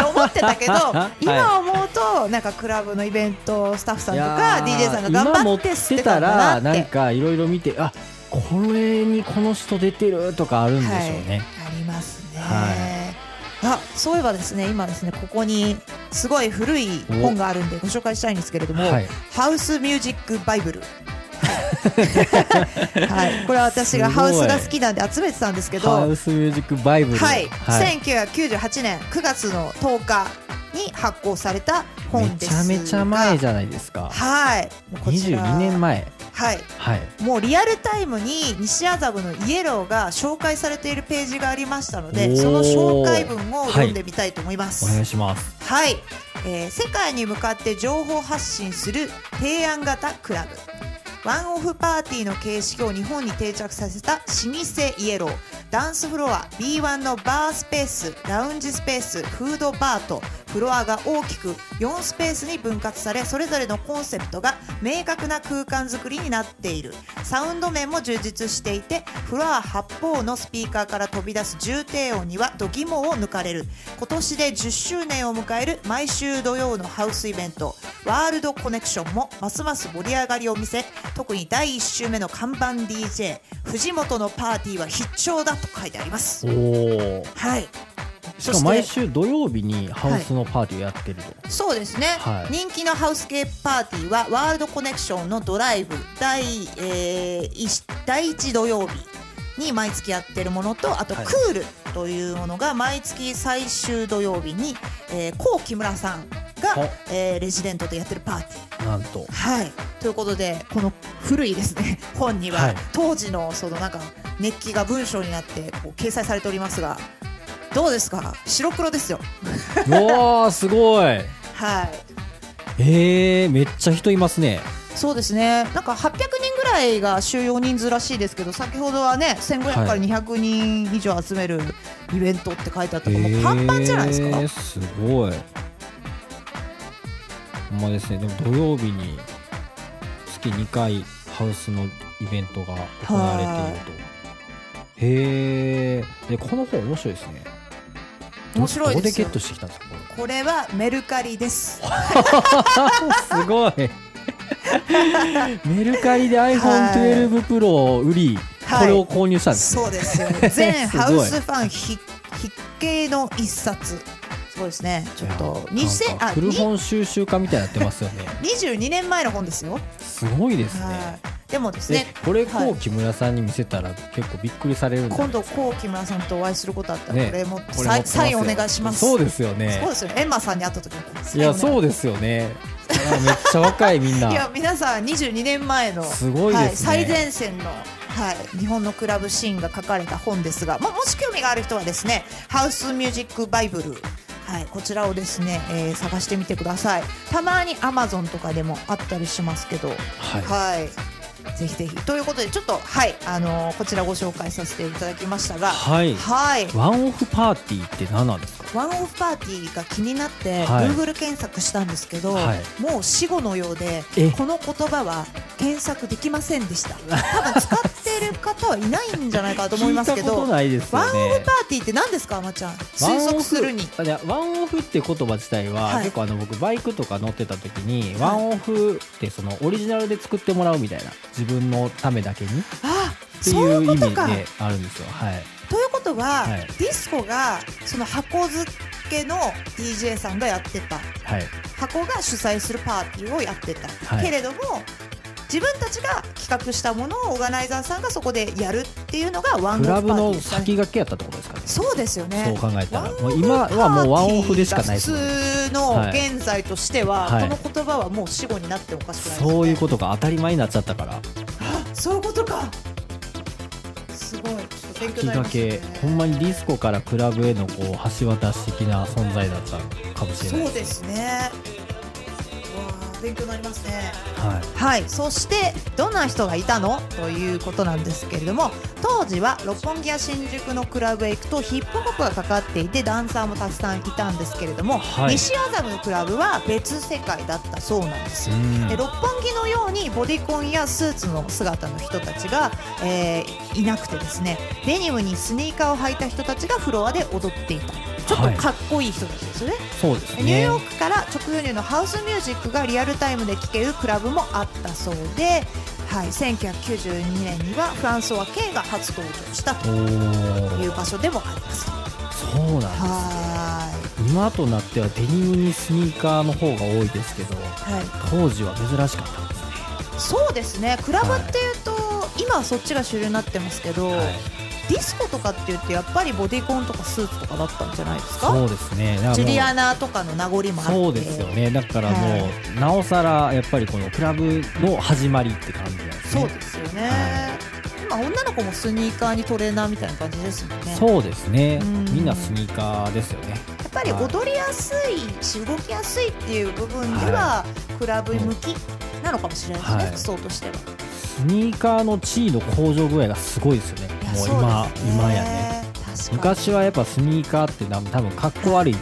[0.05, 1.25] 思ってたけど、はい。
[1.25, 7.93] 今思うとなんかクラブのイベントスタッフさんといか DJ さんが頑張って捨てたらなんかいろいろ見てあ
[8.31, 8.41] こ
[8.73, 13.15] れにこの人出てるとかあるんでしょうね、はい、ありますね、は
[13.63, 15.77] あそういえばですね今ですねここに
[16.13, 19.07] すごい古い本があるんでご紹介したいんですけれども、はい。
[19.33, 20.81] ハウスミュージックバイブル、
[21.49, 23.07] はい。
[23.07, 27.19] はい、これは私がハウスが好きなんで集めてたんですけどハウスミュージックバイブル。
[27.19, 27.99] はい、はい。
[27.99, 30.27] 1998年9月の10日
[30.75, 32.61] に発行された本めちですが。
[32.61, 34.11] ゃめちゃ前じゃないですか。
[34.11, 34.71] はい。
[34.93, 35.45] もうこちら。
[35.45, 36.07] 22年前。
[36.33, 36.59] はい。
[36.79, 37.23] はい。
[37.23, 44.85] もうリアルタイムに西麻布のイエローが紹介されているページがありましたのでその紹介文を読んでみたいと思います。
[44.85, 45.57] お願いします。
[45.65, 45.97] はい、
[46.47, 50.57] えー世界に向かって情報発信する提案型クラブ
[51.25, 55.33] ワンオフパーティーの形式を日本に定着させた老舗イエロー。
[55.71, 66.95] ダンスフロア B1 のバースペースラウンジスペースフードバーとフロアが大きく4スペースに分割されそれぞれのコンセプトが明確な空間づくりになっている。
[67.25, 73.67] サウンド面も充実していてフロア八方のスピーカーから飛び出す重低音には度肝を抜かれる。
[73.99, 77.75] 今年で10周年を迎える毎週土曜のハウスイベント。
[78.07, 80.83] ワールドコネクションもますます盛り上がりを見せ
[81.15, 86.47] 特に第1週目の看板 DJ 藤本のパーティーは必聴だと書いてあります。
[86.47, 87.69] はい。
[88.39, 92.53] しかも毎週土曜日にハウスのパーティーをやってると、そうですね、はい。
[92.53, 96.43] 人気のハウス系パーティーはワールドコネクションのドライブ第,、
[96.79, 98.95] えー一第1土曜日
[99.59, 101.27] に毎月やってるものとあとはい。
[101.27, 104.77] クールというものが毎月最終土曜日に、
[105.11, 106.37] えー、コウ木村さんが
[106.77, 108.87] お、えーレジデントでやってるパーティー。
[108.87, 109.27] なんと。
[109.31, 111.99] はい、ということでこの古いですね。
[112.17, 112.75] 本には、はい。
[112.93, 114.01] 当時のそのなんか
[114.41, 116.97] 熱気が文章になってこう掲載されておりますが
[117.75, 118.35] どうですか？
[118.47, 119.19] 白黒ですよ。
[119.87, 121.05] うわーすごい。
[121.07, 121.25] はい。
[122.81, 124.61] えー、めっちゃ人いますね。
[124.95, 125.65] そうですね。
[125.75, 126.38] なんか800人
[126.69, 131.61] ぐらいが収容人数らしいですけど先ほどはね1500から200人以上集める
[132.15, 135.33] イベントって書いてあったから、もうパンパンじゃないですか、えーすごい。
[137.71, 138.19] ほんまですね。
[138.19, 139.19] でも土曜日に
[140.27, 141.05] 月2回
[141.37, 141.89] ハウスのイ
[142.31, 142.75] ベントが
[143.07, 144.09] 行われていると。
[145.01, 147.43] へえでこの本面白いですね。
[148.55, 151.83] ど面白いですこでゲットしてきたんですかここれはメルカリです。
[151.83, 151.89] れ
[153.43, 153.73] すごい
[155.65, 158.81] メルカリで iPhone12 Pro を売り、はい。
[158.81, 159.83] これを購入したんですね。
[159.83, 161.99] そうですよ全 ハウスファン必
[162.41, 163.99] 必見の一冊
[164.59, 165.07] そうですね。
[165.17, 168.25] ちょっといや2000なんかあ古本収集家みたいになってますよね。
[168.43, 171.19] に22年前の本ですよ、すごいですね、は
[171.49, 172.69] い、でもですえねこれはい。
[172.69, 178.05] こう木村さんに見せたら結構びっくりされるんじゃない今度こう木村さんとお会いすることあったらねこれもこれ持ってますよ。
[178.05, 178.99] サインお願いします。
[179.01, 179.79] そうですよね。
[179.81, 182.55] そうですよエンマさんに会った時にいやそうでですよね。
[182.91, 184.31] あめっちゃ若いみんな。
[184.33, 186.61] いや皆さん22年前のすごいね。
[186.61, 194.03] はい、最前線の、はい、日本のクラブシーンが書かれた本ですが、ももし興味がある人はですねハウスミュージックバイブル
[194.49, 197.03] はい、こちらをですね、えー探してみてください。
[197.31, 199.89] たまにアマゾンとかでもあったりしますけど。
[199.89, 200.43] はい。
[200.43, 200.89] はい。
[201.59, 201.97] ぜひぜひ。
[201.97, 205.69] ということでちょっとはいあのーこちらご紹介させていただきましたが。
[205.69, 206.15] はい。
[206.15, 206.67] はい。
[206.75, 208.79] ワンオフパーティーって何なんですか？
[208.79, 210.89] ワンオフパーティーが気になって、はい。
[210.89, 212.81] Google 検索したんですけど、はい。
[212.81, 214.31] もう死後のようでえ？
[214.31, 215.27] この言葉は
[215.59, 216.91] 検索できませんでした。
[216.95, 217.81] 多分使っ
[218.21, 222.73] てる方はいないんじゃないかと思いますけどとないですよワンオフねパーティーって何ですかあまちゃん？
[222.73, 223.83] 推測するに。
[223.83, 226.05] ワンオフいやワンオフって言葉自体は、はい。
[226.05, 232.51] 結構あの僕バイクとか乗ってた時に、ワンオフってそのオリジナルで作ってもらうみたいな自分のためだけに。
[232.61, 234.27] っあてそういう意味いうことか。
[234.27, 235.07] であるんですよ。
[235.11, 235.43] はい。
[235.69, 236.61] ということは、はい。
[236.79, 238.71] ディスコがその箱付
[239.11, 239.37] けの
[239.77, 240.97] DJ さんがやってた。
[240.97, 241.43] はい。
[241.77, 244.25] 箱が主催するパーティーをやってた、はい。
[244.25, 244.59] けれども
[245.53, 251.63] 自分たちが企画したものをオーガナイザーさんがそこでやるっていうのがワンオフパーティクラブの先駆けやったってことですかね。
[251.65, 252.55] そうですよね。
[252.61, 253.11] そう考えたら。
[253.13, 255.19] もう今はもうワンオフでしかないですね。
[255.69, 257.49] 通のはい現在としては、はい。
[257.49, 259.51] この言葉はもう死後になってもおかしくないね。
[259.53, 261.15] そういうことが当たり前になっちゃったから。
[261.15, 261.21] あ
[261.95, 262.71] そういうことか。
[264.11, 264.53] すごい。
[264.53, 264.61] ちょっ
[264.93, 265.79] と勉強先駆ね。
[265.79, 269.79] けほんまにディスコからクラブへのこう橋渡し的な存在だった
[270.19, 271.51] かもしれないそうですね
[273.23, 274.13] 勉強になりますね。
[274.37, 274.79] はい。
[274.79, 277.01] はい、そしてどんな人がいたの？
[277.17, 278.71] ということなんですけれども
[279.03, 285.33] 当時は六本木や新宿のクラブへ行くとヒップホップがかかっていてダンサーもたくさんいたんですけれども、はい。
[285.33, 288.57] 西麻布のクラブは別世界だったそうなんですよ。
[288.57, 288.89] うん。
[288.89, 292.71] で六本木のようにボディコンやスーツの姿の人たちが、
[293.03, 297.93] えーいなくてですねデニムにスニーカーを履いた人たちがフロアで踊っていた
[298.29, 299.75] ちょっとかっこいい人たちですよね。
[299.99, 300.43] そうですね。
[300.43, 305.67] ニューヨークから直輸入のハウスミュージックがリアルタイムで聴けるクラブもあったそうで、
[306.09, 311.93] はい、1992年にはフランソワ K が初登場したとおいうー場所でもありますと。
[312.31, 313.93] そうなんですは
[314.31, 319.69] 今となってはデニムにスニーカーの方が多いですけどはい、当時は珍しかったんですね。
[320.19, 320.99] そうですね。
[321.03, 321.93] クラブっていうと、
[322.39, 328.49] 今はそっちが主流になってますけど、はいディスコとかって言ってやっぱりボディコンとかスーツとかだったんじゃないですか？
[328.51, 329.19] そうですね。
[329.35, 331.71] ジュリアナとかの名残もあってそうですよね。
[331.71, 336.41] だからもう、なおさらやっぱりこのクラブの始まりって感じなんですね。
[336.41, 337.11] そうですよね、
[338.11, 340.97] は今女の子もスニーカーにトレーナーみたいな感じですもんね。
[340.97, 341.79] そうですね。
[341.83, 342.05] うん。
[342.07, 343.51] みんなスニーカーですよね。
[343.51, 347.65] やっぱり踊りやすいし動きやすいっていう部分では、
[347.99, 348.75] クラブ向き
[349.23, 350.07] なのかもしれないですね、はい。
[350.07, 350.75] 服装としては。
[351.39, 355.85] スニーカーの地位の向上具合がすごいですよねもう今今やね。
[356.33, 358.97] 昔はやっぱスニーカーってな多分かっこ悪い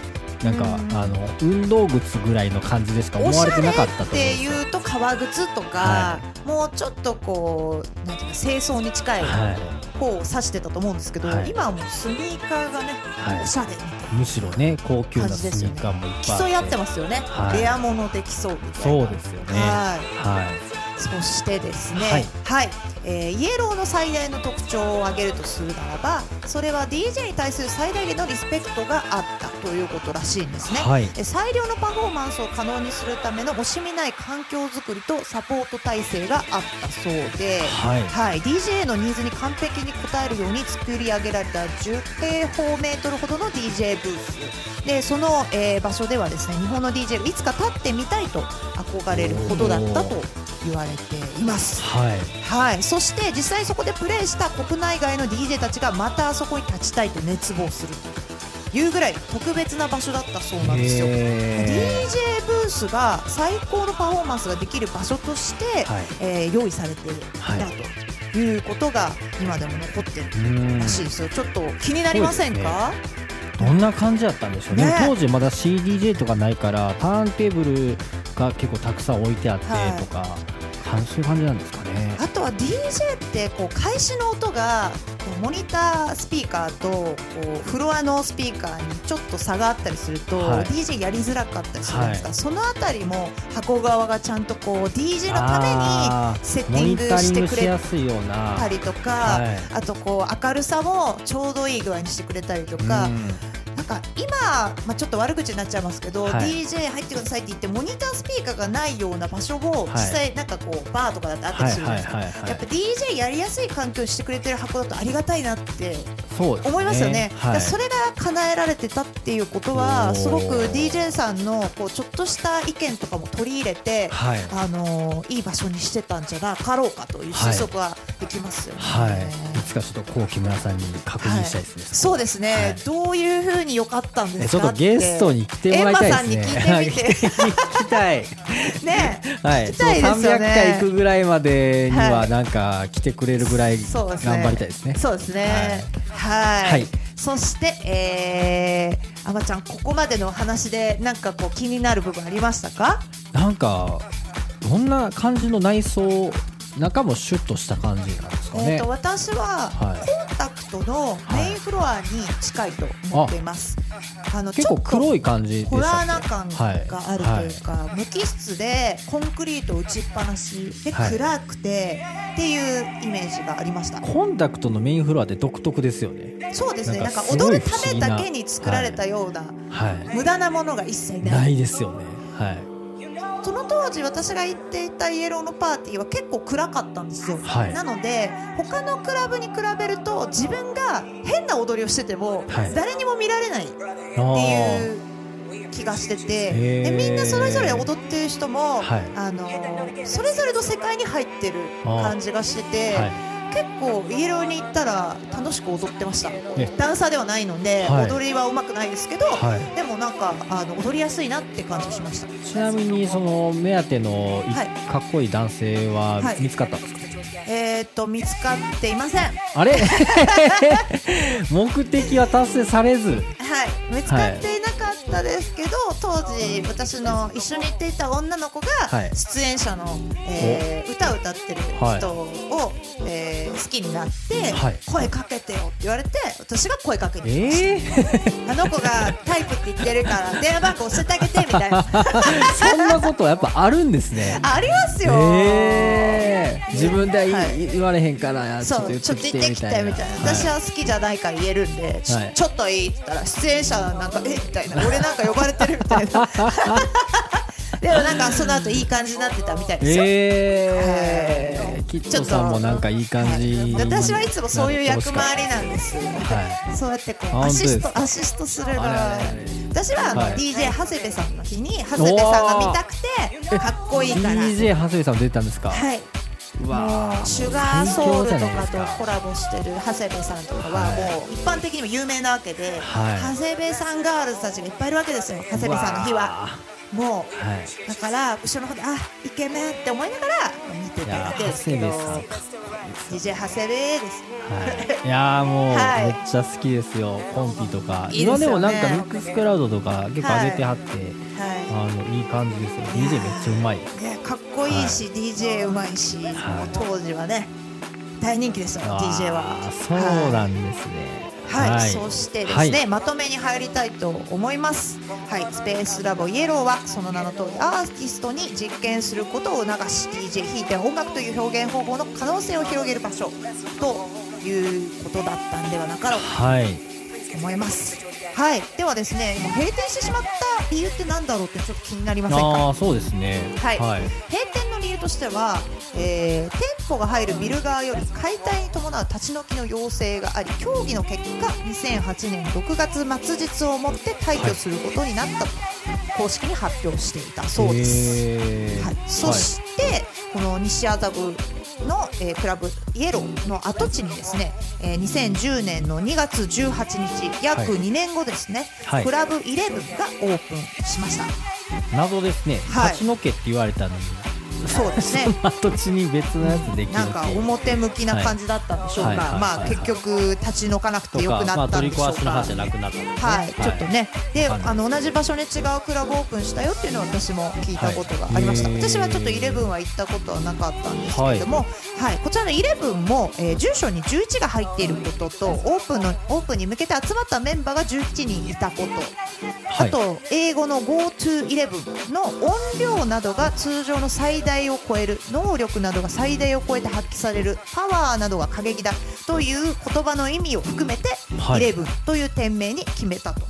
[0.45, 9.77] なんか、うんあの運動靴ぐらいの感じでしか思われてなかったとっていうと革靴とか、はもうちょっとこうなんていうか清掃に近いはい。
[9.99, 11.51] 方を指してたと思うんですけど、はい。
[11.51, 13.43] 今はもうスニーカーがね、はい。
[13.43, 16.45] おしゃれみたいなむしろね高級なスニーカーもいっぱいあって。
[16.45, 17.59] 競い合ってますよね、はい。
[17.61, 19.07] レアもので競うみたいな。
[19.07, 19.59] そうですよね。
[19.59, 20.27] はい。
[20.27, 22.25] はいそしてですね、はい。
[22.45, 22.71] はい。
[23.05, 31.05] えーイエローの最大の特徴を挙げるとするならばそれは DJ に対する最大限のリスペクトがあったということらしいんですね、はい。
[31.05, 36.45] えー最良のパフォーマンスを可能にするための惜しみない環境づくりとサポート体制があっ
[36.81, 38.03] たそうで、はい。
[38.03, 44.87] はい、DJ のニーズに完璧に応えるように作り上げられた10平方メートルほどの DJ ブース。
[44.87, 50.23] でその、えー場所ではですね日本の DJ がいつか立ってみたいと憧れるほどだったと
[50.65, 51.83] 言われています。
[51.83, 52.19] はい。
[52.43, 58.36] はい、そして実際にそこでプレーした国内外の DJ たちがまたあそこに立ちたいと熱望すると
[58.77, 61.07] いうぐらい特別な場所だったそうなんですよ。
[61.09, 61.67] へ
[62.05, 66.05] DJ ブースが最高のパフォーマンスができる場所として、はい。
[66.21, 67.61] えー用意されていたはい
[68.33, 69.11] ということが
[69.41, 71.29] 今でも残ってるらしいですよ。
[71.29, 72.93] ちょっと気になりませんか？
[73.59, 74.85] どんな感じだったんでしょうね。
[74.85, 74.95] ね。
[75.07, 77.97] 当時まだ CDJ とかないからターンテーブル
[78.35, 79.93] が結構たくさん置いてあってはい
[80.87, 82.17] とか、かそういう感じなんですかね。
[82.19, 84.91] あとは DJ ってこう開始の音が
[85.43, 87.17] モニタースピーカーとこ
[87.55, 90.65] うフロアのスピーカーにちょっと差があったりすると、はい。
[90.65, 92.35] DJ やりづらかったりするんですが、はい。
[92.35, 97.67] そのあたりも箱側がちゃんとこう DJ のためにセッティングしてくれ
[98.59, 103.56] たりとか、はいあとこう明るさもちょうどいい具合にしてくれたりとか、うん
[103.87, 106.33] か今、まあ、ちょっと悪口になっちゃいますけど、はい。
[106.65, 109.91] DJ 入ってくださいって言ってモニタースピーカーがないような場所をはい。
[109.93, 112.49] 実際なんかこうバーとかだってあったりするじゃないですか。
[112.49, 115.97] やっぱ DJ やりやすい環境にしてくれてる箱だとありがたいなって
[116.45, 117.31] 思いますよね。
[117.39, 128.81] はいそれが叶えられてたっていうことはすごく DJ さんのこうちょっとした意見とかも取り入れて、はいあのーいい場所にしてたんじゃなかろうかという推測はできますよね。
[128.81, 136.55] はいいつかちょっとこう木村さんに確認したいですね、そうですね、はいどういうふうに良かったんですかねちょっとゲストに来てもらいたいですね。
[136.57, 138.25] エンマさんに聞いてみて聞きたい。
[138.85, 139.67] ねはい。
[139.69, 144.95] 聞きたいですよねそう300回行くぐらいまでにははいなんか来てくれるぐらい頑張りたいですね。
[144.95, 145.85] そうですね。
[146.11, 146.26] はい。
[146.27, 146.87] はい
[147.17, 153.01] そして、えー、あまちゃん、ここまでの話で、なんかこう気になる部分ありましたか？
[153.33, 153.99] なんか
[154.61, 156.31] どんな感じの内装
[156.79, 158.89] 中もシュッとした感じなんですかねえっ、と、。
[158.89, 162.07] 私は、はいコンタクトのメインフロアに
[162.41, 163.77] 近いと思っています。
[164.35, 165.17] あの結構黒い。
[165.17, 172.03] い感じホラーな感があるというか、無機質でコンクリート打ちっぱなしではい暗くて
[172.35, 174.01] っていうイメージがありました。
[174.01, 176.53] コンタクトのメインフロアって独特ですよね。
[176.53, 177.01] そうですね。
[177.01, 180.15] なんんか踊るためだけに作られたような、はい。
[180.15, 181.31] 無駄なものが一切ない。
[181.33, 182.05] ないですよね。
[182.39, 182.76] はい。
[183.47, 187.73] その当時私が行っていたイエローのパーティーは結構暗かったんですよ、はい。
[187.73, 192.75] なので他のクラブに比べると自分が変な踊りをしててもはい。
[192.75, 193.75] 誰にも見られないって
[195.55, 196.83] いう気がしてて。
[196.83, 199.05] でみんなそれぞれ踊ってる人も、はい。
[199.15, 199.49] あの
[200.05, 201.55] それぞれの世界に入ってる
[201.85, 203.36] 感じがしてて、はい。
[203.57, 206.31] 結構イエローに行ったら楽しく踊ってました。
[206.59, 206.69] え。
[206.77, 208.11] ダンサーではないので、はい。
[208.11, 209.75] 踊りは上手くないですけど、はい。
[209.75, 212.27] でもなんかあの踊りやすいなって感じしました。
[212.29, 214.45] ちなみにその目当ての
[214.93, 216.41] かっこいい男性ははい。
[216.43, 217.01] 見つかったんですか、
[217.49, 219.23] えー、と見つかっていません。
[219.23, 219.77] はあれ？
[221.51, 223.23] 目的は達成されず。
[223.91, 229.11] い、見つかっていなかったですけど、当時私の一緒に行っていた女の子がはい。
[229.15, 231.61] 出演者の、えー歌を歌ってる
[231.99, 232.73] 人を、
[233.07, 234.79] えー好きになって、はい。
[234.87, 241.85] 声かけてよって言われて私が声かけに行きましえー、た、 あの子がタイプって言ってるから電話番号教えてあげてみたいな。
[242.59, 244.39] そんなことやっぱあるんですね。
[244.43, 247.67] ありますよ、えー、自分では言い、はい。
[247.73, 249.83] 言われへんからちょっと言ってそうちょっときてみたいな。
[249.83, 254.87] 言ってきてみたいな、私は好きじゃないから言えるんで、ちょっといいって言ったら出演者なんかえみたいな。
[254.87, 256.29] 俺なんか呼ばれてるみたいな。
[257.81, 261.85] でもなんかその後いい感じになってたみたいですよ、えー、はい。
[261.85, 268.83] キッドさんもなんかいい感じにはい私はいつもそういう役回りりなんです、はそうやってこあうアシストアシストするの
[269.69, 270.33] 私はあの、はい。
[270.35, 272.95] DJ 長谷部さんの日に長谷部さんが見たく
[273.51, 274.35] てかっこいいから。
[274.35, 276.01] DJ 長谷部さん出たんですか、はい、
[277.25, 281.21] シュガーソウルとかとコラボしてる長谷部さんとかははい。
[281.21, 283.37] もう一般的にも有名なわけで、はい。
[283.37, 286.49] 長谷部さんガールズたちがいっぱいいるわけですよ長谷部さんの日は。
[286.93, 290.53] もうはいだから後ろの方であイケメンって思いながら
[291.07, 292.23] いや長谷部さん。
[293.11, 294.25] DJ 長谷部です。
[294.49, 296.05] はい、いやーもう、はい。
[296.07, 297.21] めっちゃ好きですよ。
[297.33, 298.11] コンピとか。
[298.13, 302.83] 今でもなんかミックスクラウドとか結構上げてはって、はあのいい感じですよ。
[302.87, 303.77] DJ めっちゃうまい。
[303.77, 306.35] い、ね、かっこいいし、DJ うまいし、もう
[306.73, 307.47] 当時はね
[308.21, 309.57] 大人気ですよ DJ は。
[309.71, 309.99] そう
[310.33, 312.87] なんですねはい、そしてですね、はい。
[312.87, 314.99] まとめに入りたいと思います。
[315.29, 323.31] はい、スペースラボイエローはその名の通りアーティストに実験することを促し DJ 弾いて音楽という表現方法の可能性を広げる場所
[323.81, 326.75] ということだったんではなかろうはい。
[327.33, 328.05] と思います。
[328.05, 328.06] はい、
[328.77, 330.29] ではですね、今閉店してしまった
[330.71, 332.45] 理由ってなんだろうってちょっと気になりませんか？
[332.45, 333.41] ああそうですね。
[333.57, 333.79] はい。
[333.79, 335.59] はい、閉店の理由としては、
[335.97, 345.51] えー店舗が入るビル側より解体に伴う立ち退きの要請があり協議の結果2008年6月末日をもって退去することになったと
[346.17, 348.85] 公式に発表していたそうです。
[348.85, 351.35] はい、そして、この西麻布
[351.85, 357.71] の、えークラブイエローの跡地にですね、えー2010年の2月18日約はい。
[357.81, 359.05] 2年後ですね、はい。
[359.05, 361.25] クラブイレブンがオープンしました。
[361.97, 362.93] 謎ですね、はい。
[362.93, 364.03] 立ち退けって言われたのに
[364.69, 365.27] そうですね。
[365.63, 369.19] そ地に別のやつできるなんか表向きな感じだったんでしょうか、はい。
[369.19, 369.71] はいまあはい。
[369.71, 378.69] 結局立ち退かなくてよくなったんでしょうか、まあ、なくなったはい、ちょっとね、で、あの同じ場所に違うクラブオープンしたよっていうのは私も聞いたことがありました。
[378.69, 381.65] はい私はちょっとイレブンは行ったことはなかったんですけれども、
[381.99, 388.93] はい、こちらのイレブンも、えー住所に11が入っていることと、オープンのオープンに向けて集まったメンバーが11人いたこと。
[389.65, 389.89] はい。
[389.89, 398.93] あと英語の GoToEleven の音量などが通常の最大を超える能力などが最大を超えて発揮されるパワーなどが過激だ
[399.27, 401.63] という言葉の意味を含めて、はい。
[401.63, 403.43] Eleven という店名に決めたと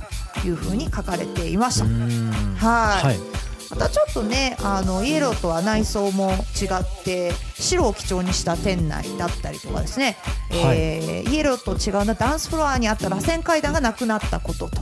[0.47, 1.85] いうふうに書かれていました。
[1.85, 3.03] はい。
[3.05, 3.47] はい。
[3.69, 10.17] またちょっとねあのイエローとは内装も違って白を基調にした店内だったりとかですね、
[10.51, 14.81] えーイエローと違うなダンスフロアにあった螺旋階段がなくなったことと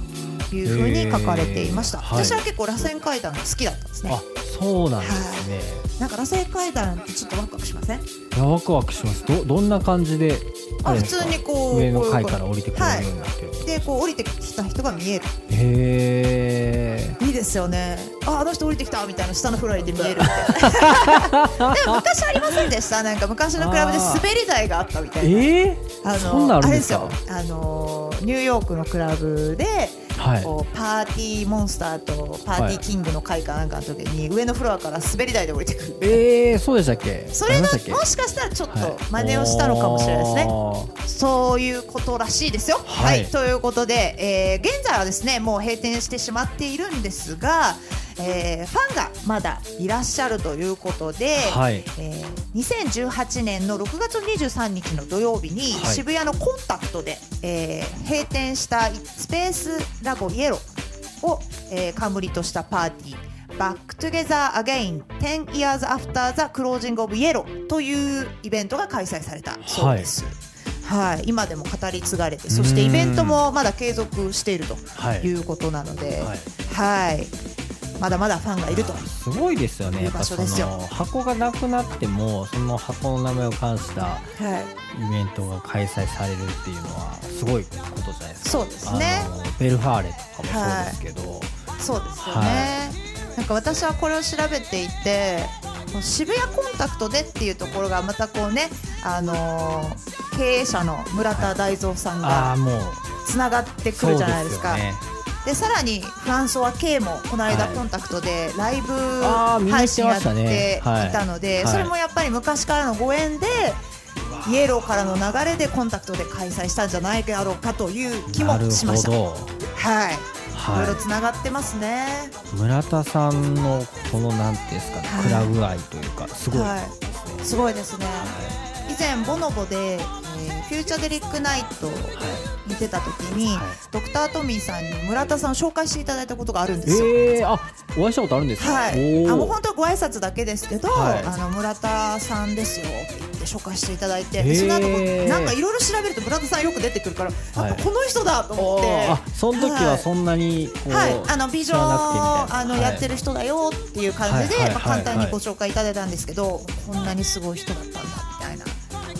[0.53, 4.11] いうふうに書かれていました、私は結構螺旋階段が好きだったんですね。
[4.13, 4.21] あ
[4.59, 5.59] そうなんですね、
[5.99, 7.99] なんか螺旋階段ってちょっとワクワクしません？
[7.99, 8.03] い
[8.37, 9.25] やワクワクします。
[9.25, 10.37] どどんな感じで
[10.83, 15.25] あ普通にこう上の階から降りてくるようになってる、でこう降りてきた人が見える。
[15.51, 17.97] へえいいですよね。
[18.25, 20.71] ああの人降りてきたみたいな下のフロアで見えるみたい
[21.59, 23.03] なでも昔ありませんでした？
[23.03, 25.39] なんか昔のクラブで滑り台があったみたいな。
[25.39, 26.99] えー、あそんなんあるんですか？
[27.03, 27.35] れですよ。
[27.35, 29.89] あのニューヨークのクラブで、
[30.29, 30.43] はい。
[30.43, 35.97] こうパーティーモンスターとパーティーキングの会かなんかの時に、上のフロアから滑り台で降りてくる。
[36.01, 37.27] えー、そうでしたっけ？
[37.31, 38.95] それがもしかしたらちょっとはい。
[39.11, 41.07] 真似をしたのかもしれないですね、おー。
[41.07, 42.77] そういうことらしいですよ。
[42.85, 43.25] は、はいい。
[43.25, 47.75] ということで、えー現在はですねもう閉店してしまっているんですが、
[48.19, 51.83] えーファンがまだいらっしゃるということで、はい。
[51.99, 55.93] えー2018年の6月23日の土曜日にはい。
[55.93, 60.59] 渋谷のコンタクトで、えー閉店したスペースラボイエロ
[61.23, 61.39] を、
[61.71, 70.25] えー冠としたパーティーバックトゥゲザーアゲイン10 years after the closing of yellow というイベントが開催されたそうです。
[70.85, 75.21] はい、今でも語り継がれてそしてイベントもまだ継続しているとはい。
[75.23, 76.39] いうことなので、はい。
[76.73, 77.27] はい、
[77.99, 78.93] まだまだファンがいると。
[78.93, 80.03] すごいですよね。
[80.03, 80.67] いい場所ですよ。
[80.67, 85.05] の箱がなくなってもその箱の名前を冠したはい。
[85.05, 87.69] イベントが開催されるっていうのはすごいこ
[88.01, 88.49] とじゃないですか。
[88.49, 89.23] そうですね。
[89.59, 91.41] ベルファーレとかもそうですけど、
[91.79, 92.91] そうですよね、
[93.37, 95.45] なんか私はこれを調べていて
[96.01, 98.69] 渋谷コンタクトでっていうところがまたこうね、
[99.03, 102.57] あのー経営者の村田大蔵さんが
[103.25, 104.75] つながってくるじゃないですか。
[104.75, 105.14] すよね
[105.45, 107.75] でさらにフランソワ K もこの間はい。
[107.75, 108.93] コンタクトでライブ
[109.69, 111.73] 配信やってはいいたので、はい。
[111.73, 113.47] それもやっぱり昔からのご縁で
[114.49, 119.11] イエローからの流れでコンタクトで開催したんじゃないだろうかという気もしました。
[119.11, 119.37] ほど。
[119.75, 120.17] はい、い。
[120.77, 122.05] ろいろはつながってますね。
[122.53, 125.23] い村田さんのこのなんていうんですかね、はい。
[125.25, 127.37] クラブ愛というかすごいはい。
[127.37, 128.05] ですごいですね。
[128.89, 130.25] 以前ボノボで、えー
[130.65, 131.87] フューチャーデリックナイト
[132.67, 133.65] に出た時に、はい。
[133.91, 137.05] ドクタートミーさんに村田さんを紹介していただいたことがあるんですよ。
[137.07, 137.59] えー、あ
[137.97, 138.71] お会いしたことあるんですか？
[138.71, 141.23] はい、あもう本当ご挨拶だけですけど、はい。
[141.23, 144.45] あの村田さんですよって言って紹介していただいて、へー。
[144.45, 144.87] でその後
[145.29, 147.69] なんかいろいろ調べると村田さんよく出てくるから、はい。
[147.69, 152.81] やっぱこの人だと思って、あその時はそんなにはい、あの美女あの、はい。
[152.81, 155.25] やってる人だよっていう感じで、まあ、簡単はい。
[155.25, 157.99] にご紹介いただいたんですけど、こんなにすごい人だったんだ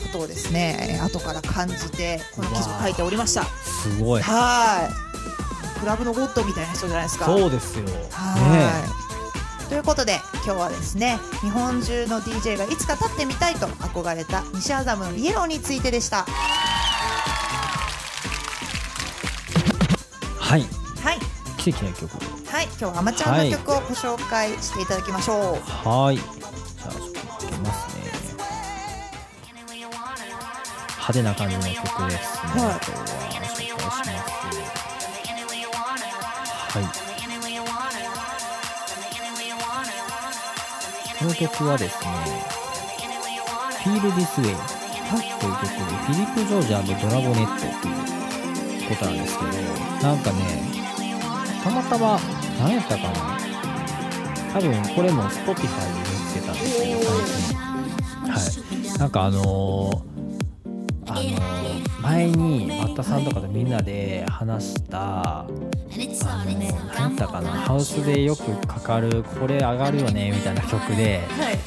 [0.05, 3.43] ことをですね後から感じてこの記事を書いておりました。
[3.43, 4.21] すごい。
[4.21, 5.79] はい。
[5.79, 7.25] クラブのゴッドみたいな人じゃないですか。
[7.25, 7.83] そうですよ。
[7.85, 8.85] ねは
[9.65, 16.25] い、ということで今日はですね日本中の DJ がいつか立ってみたいと憧れた西麻布のイエローについてでした。
[20.39, 20.61] はい。
[21.01, 21.19] はい。
[21.57, 22.09] 奇跡の曲。
[22.47, 22.65] はい。
[22.65, 26.44] 今日はアマチュアの曲をご紹介していただきましょう、はい
[31.05, 31.69] 派手な感じの曲
[32.09, 34.41] ですね、はい今日は紹介します
[36.73, 36.83] はい
[41.19, 42.09] この曲はですね
[43.85, 44.57] 「Feel This Way」
[45.39, 47.91] という曲でフィリップ・ジョージアのドラゴネットとい
[48.87, 49.51] うことなんですけど
[50.01, 50.41] なんかね
[51.63, 52.19] たまたま
[52.59, 53.37] 何やったかな
[54.53, 58.31] 多分これも Spotify で見つけたんですけど最近。
[58.31, 58.99] はい。
[58.99, 60.04] なんかあの
[62.05, 71.57] 前にバッタさんとかとみんなで話したあのー何やったかなハウスでよくかかるこれ上がるよねみたいな曲ではい。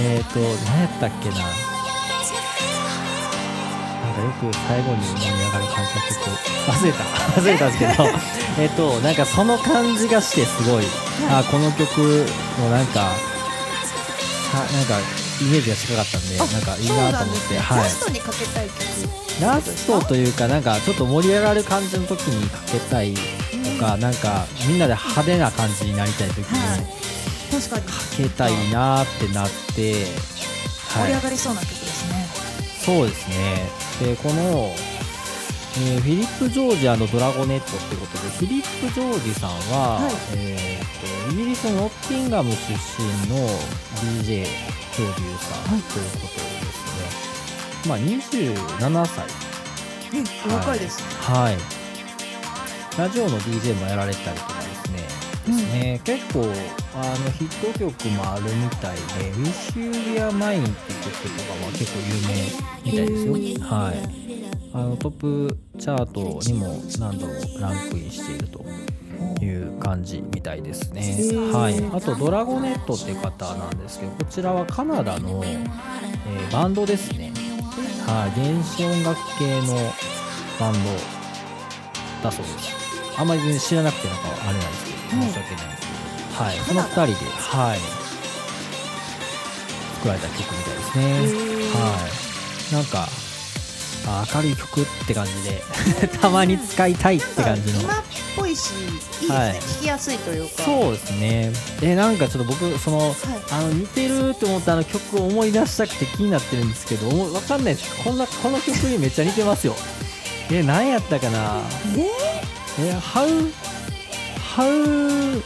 [0.00, 1.36] えっ、ー、と何やったっけな。
[1.36, 1.42] な
[4.10, 6.20] んかよく最後に盛り上がる感じの曲。
[6.68, 7.04] 忘れた。
[7.40, 7.92] 忘れたんですけど。
[8.62, 10.84] えっとなんかその感じがしてすごい、
[11.30, 12.26] あこの曲
[12.60, 13.12] のなんか
[14.50, 17.78] さなんかイメージが近かったんでなんかいいなと思ってはい。
[17.78, 19.42] ラストにかけたい曲。
[19.42, 23.20] ラストというかなんかちょっと盛り上がる感じの時にかけたいと
[23.84, 27.02] か、なんかみんなで派手な感じになりたい時にはい。
[27.50, 27.82] 確かに。
[27.82, 30.06] かけたいなーってなって、
[30.94, 32.26] 盛り上がりそうな曲ですね、
[32.84, 33.70] そうですね。
[34.00, 34.74] で、この、
[35.74, 40.12] えーフィリップ・ジョージドラゴネットってことで、フィリップ・ジョージさんは、はい。
[40.36, 43.48] えーとイギリスのノッティンガム出身の
[44.22, 44.46] DJ
[44.94, 46.86] プロデューサーということです
[47.78, 47.88] ね。
[47.88, 49.26] まあ、27歳。
[50.12, 52.98] うん、若いですね、はい。
[52.98, 55.22] ラジオの DJ もやられたりとかですね。
[55.46, 56.40] ですね、結構
[56.94, 64.32] あのヒット曲もあるみたいで「ウィッシュ・リア・マイン」っていう曲とかは結構有名みたいですよはい
[64.74, 68.64] あのトップチャートにも何度もランクインしていると
[69.40, 71.02] いう感じみたいですね。
[71.52, 71.96] はい。
[71.96, 75.70] あとドラゴネットって方なんですけどこちらはカナダの、えー
[76.52, 77.32] バンドですね。
[78.06, 78.40] はい。
[78.40, 79.74] 電子音楽系の
[80.60, 80.78] バンド
[82.22, 82.72] だそうです。
[83.18, 86.56] あんまり全然知らなくてなんかあれなんですけど申し訳ないんですけど、はい。
[86.56, 87.78] その2人ではい。
[89.96, 91.04] 作られた曲みたいですね。
[91.74, 92.08] は
[92.70, 92.74] い。
[92.74, 93.08] なんかあ
[94.34, 95.62] 明るい曲って感じで。
[96.20, 97.80] たまに使いたいって感じの。
[97.82, 98.02] 今っ
[98.36, 99.52] ぽいしいいですね、はい。
[99.54, 100.64] 聞きやすいというか。
[100.64, 101.52] そうですね。
[101.82, 103.14] えなんかちょっと僕その、い。
[103.50, 109.76] あの似てるって思ったあの曲を思い出したくて気になってるんですけど思いわかんないですこんなこの曲にめっちゃ似てますよ。
[110.50, 111.60] え何やったかな？
[112.78, 113.52] え？How?
[114.56, 115.42] How?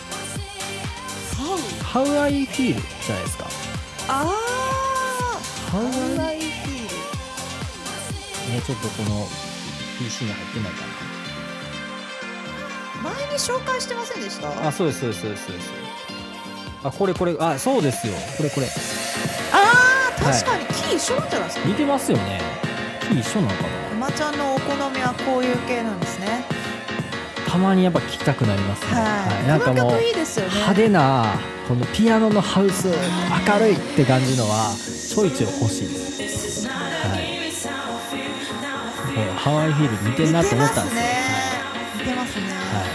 [1.93, 3.47] How I Feel じゃないですか。
[4.09, 4.33] あ
[5.73, 6.46] How あ I イフィー
[8.51, 9.27] ねちょっとこの
[9.99, 10.85] PC に入ってないか
[13.03, 14.49] ル前に紹介してませんでした？
[14.49, 15.47] なあそうですそうですそうです。
[15.47, 15.71] そうです
[16.85, 18.13] あこれこれあそうですよ。
[18.37, 18.67] これこれ。
[18.67, 22.41] あーはい確かにキー一緒なんじゃないですか、似てますよね。
[23.01, 23.69] キー一緒なのかな。
[23.93, 26.45] 馬ちゃんのお好みはこういう系なんですね。
[27.49, 30.53] たまにやっぱ聴きたくなりますね、はい、なんかもうこの曲いいですよね。
[30.53, 31.25] 派手な
[31.67, 32.95] このピアノのハウス明
[33.59, 36.06] るいって感じのはちょいちょい欲しいです
[39.47, 41.03] ハワイヒール似てんなと思ったんですよ。
[42.01, 42.47] 似てますね。
[42.51, 42.91] はい、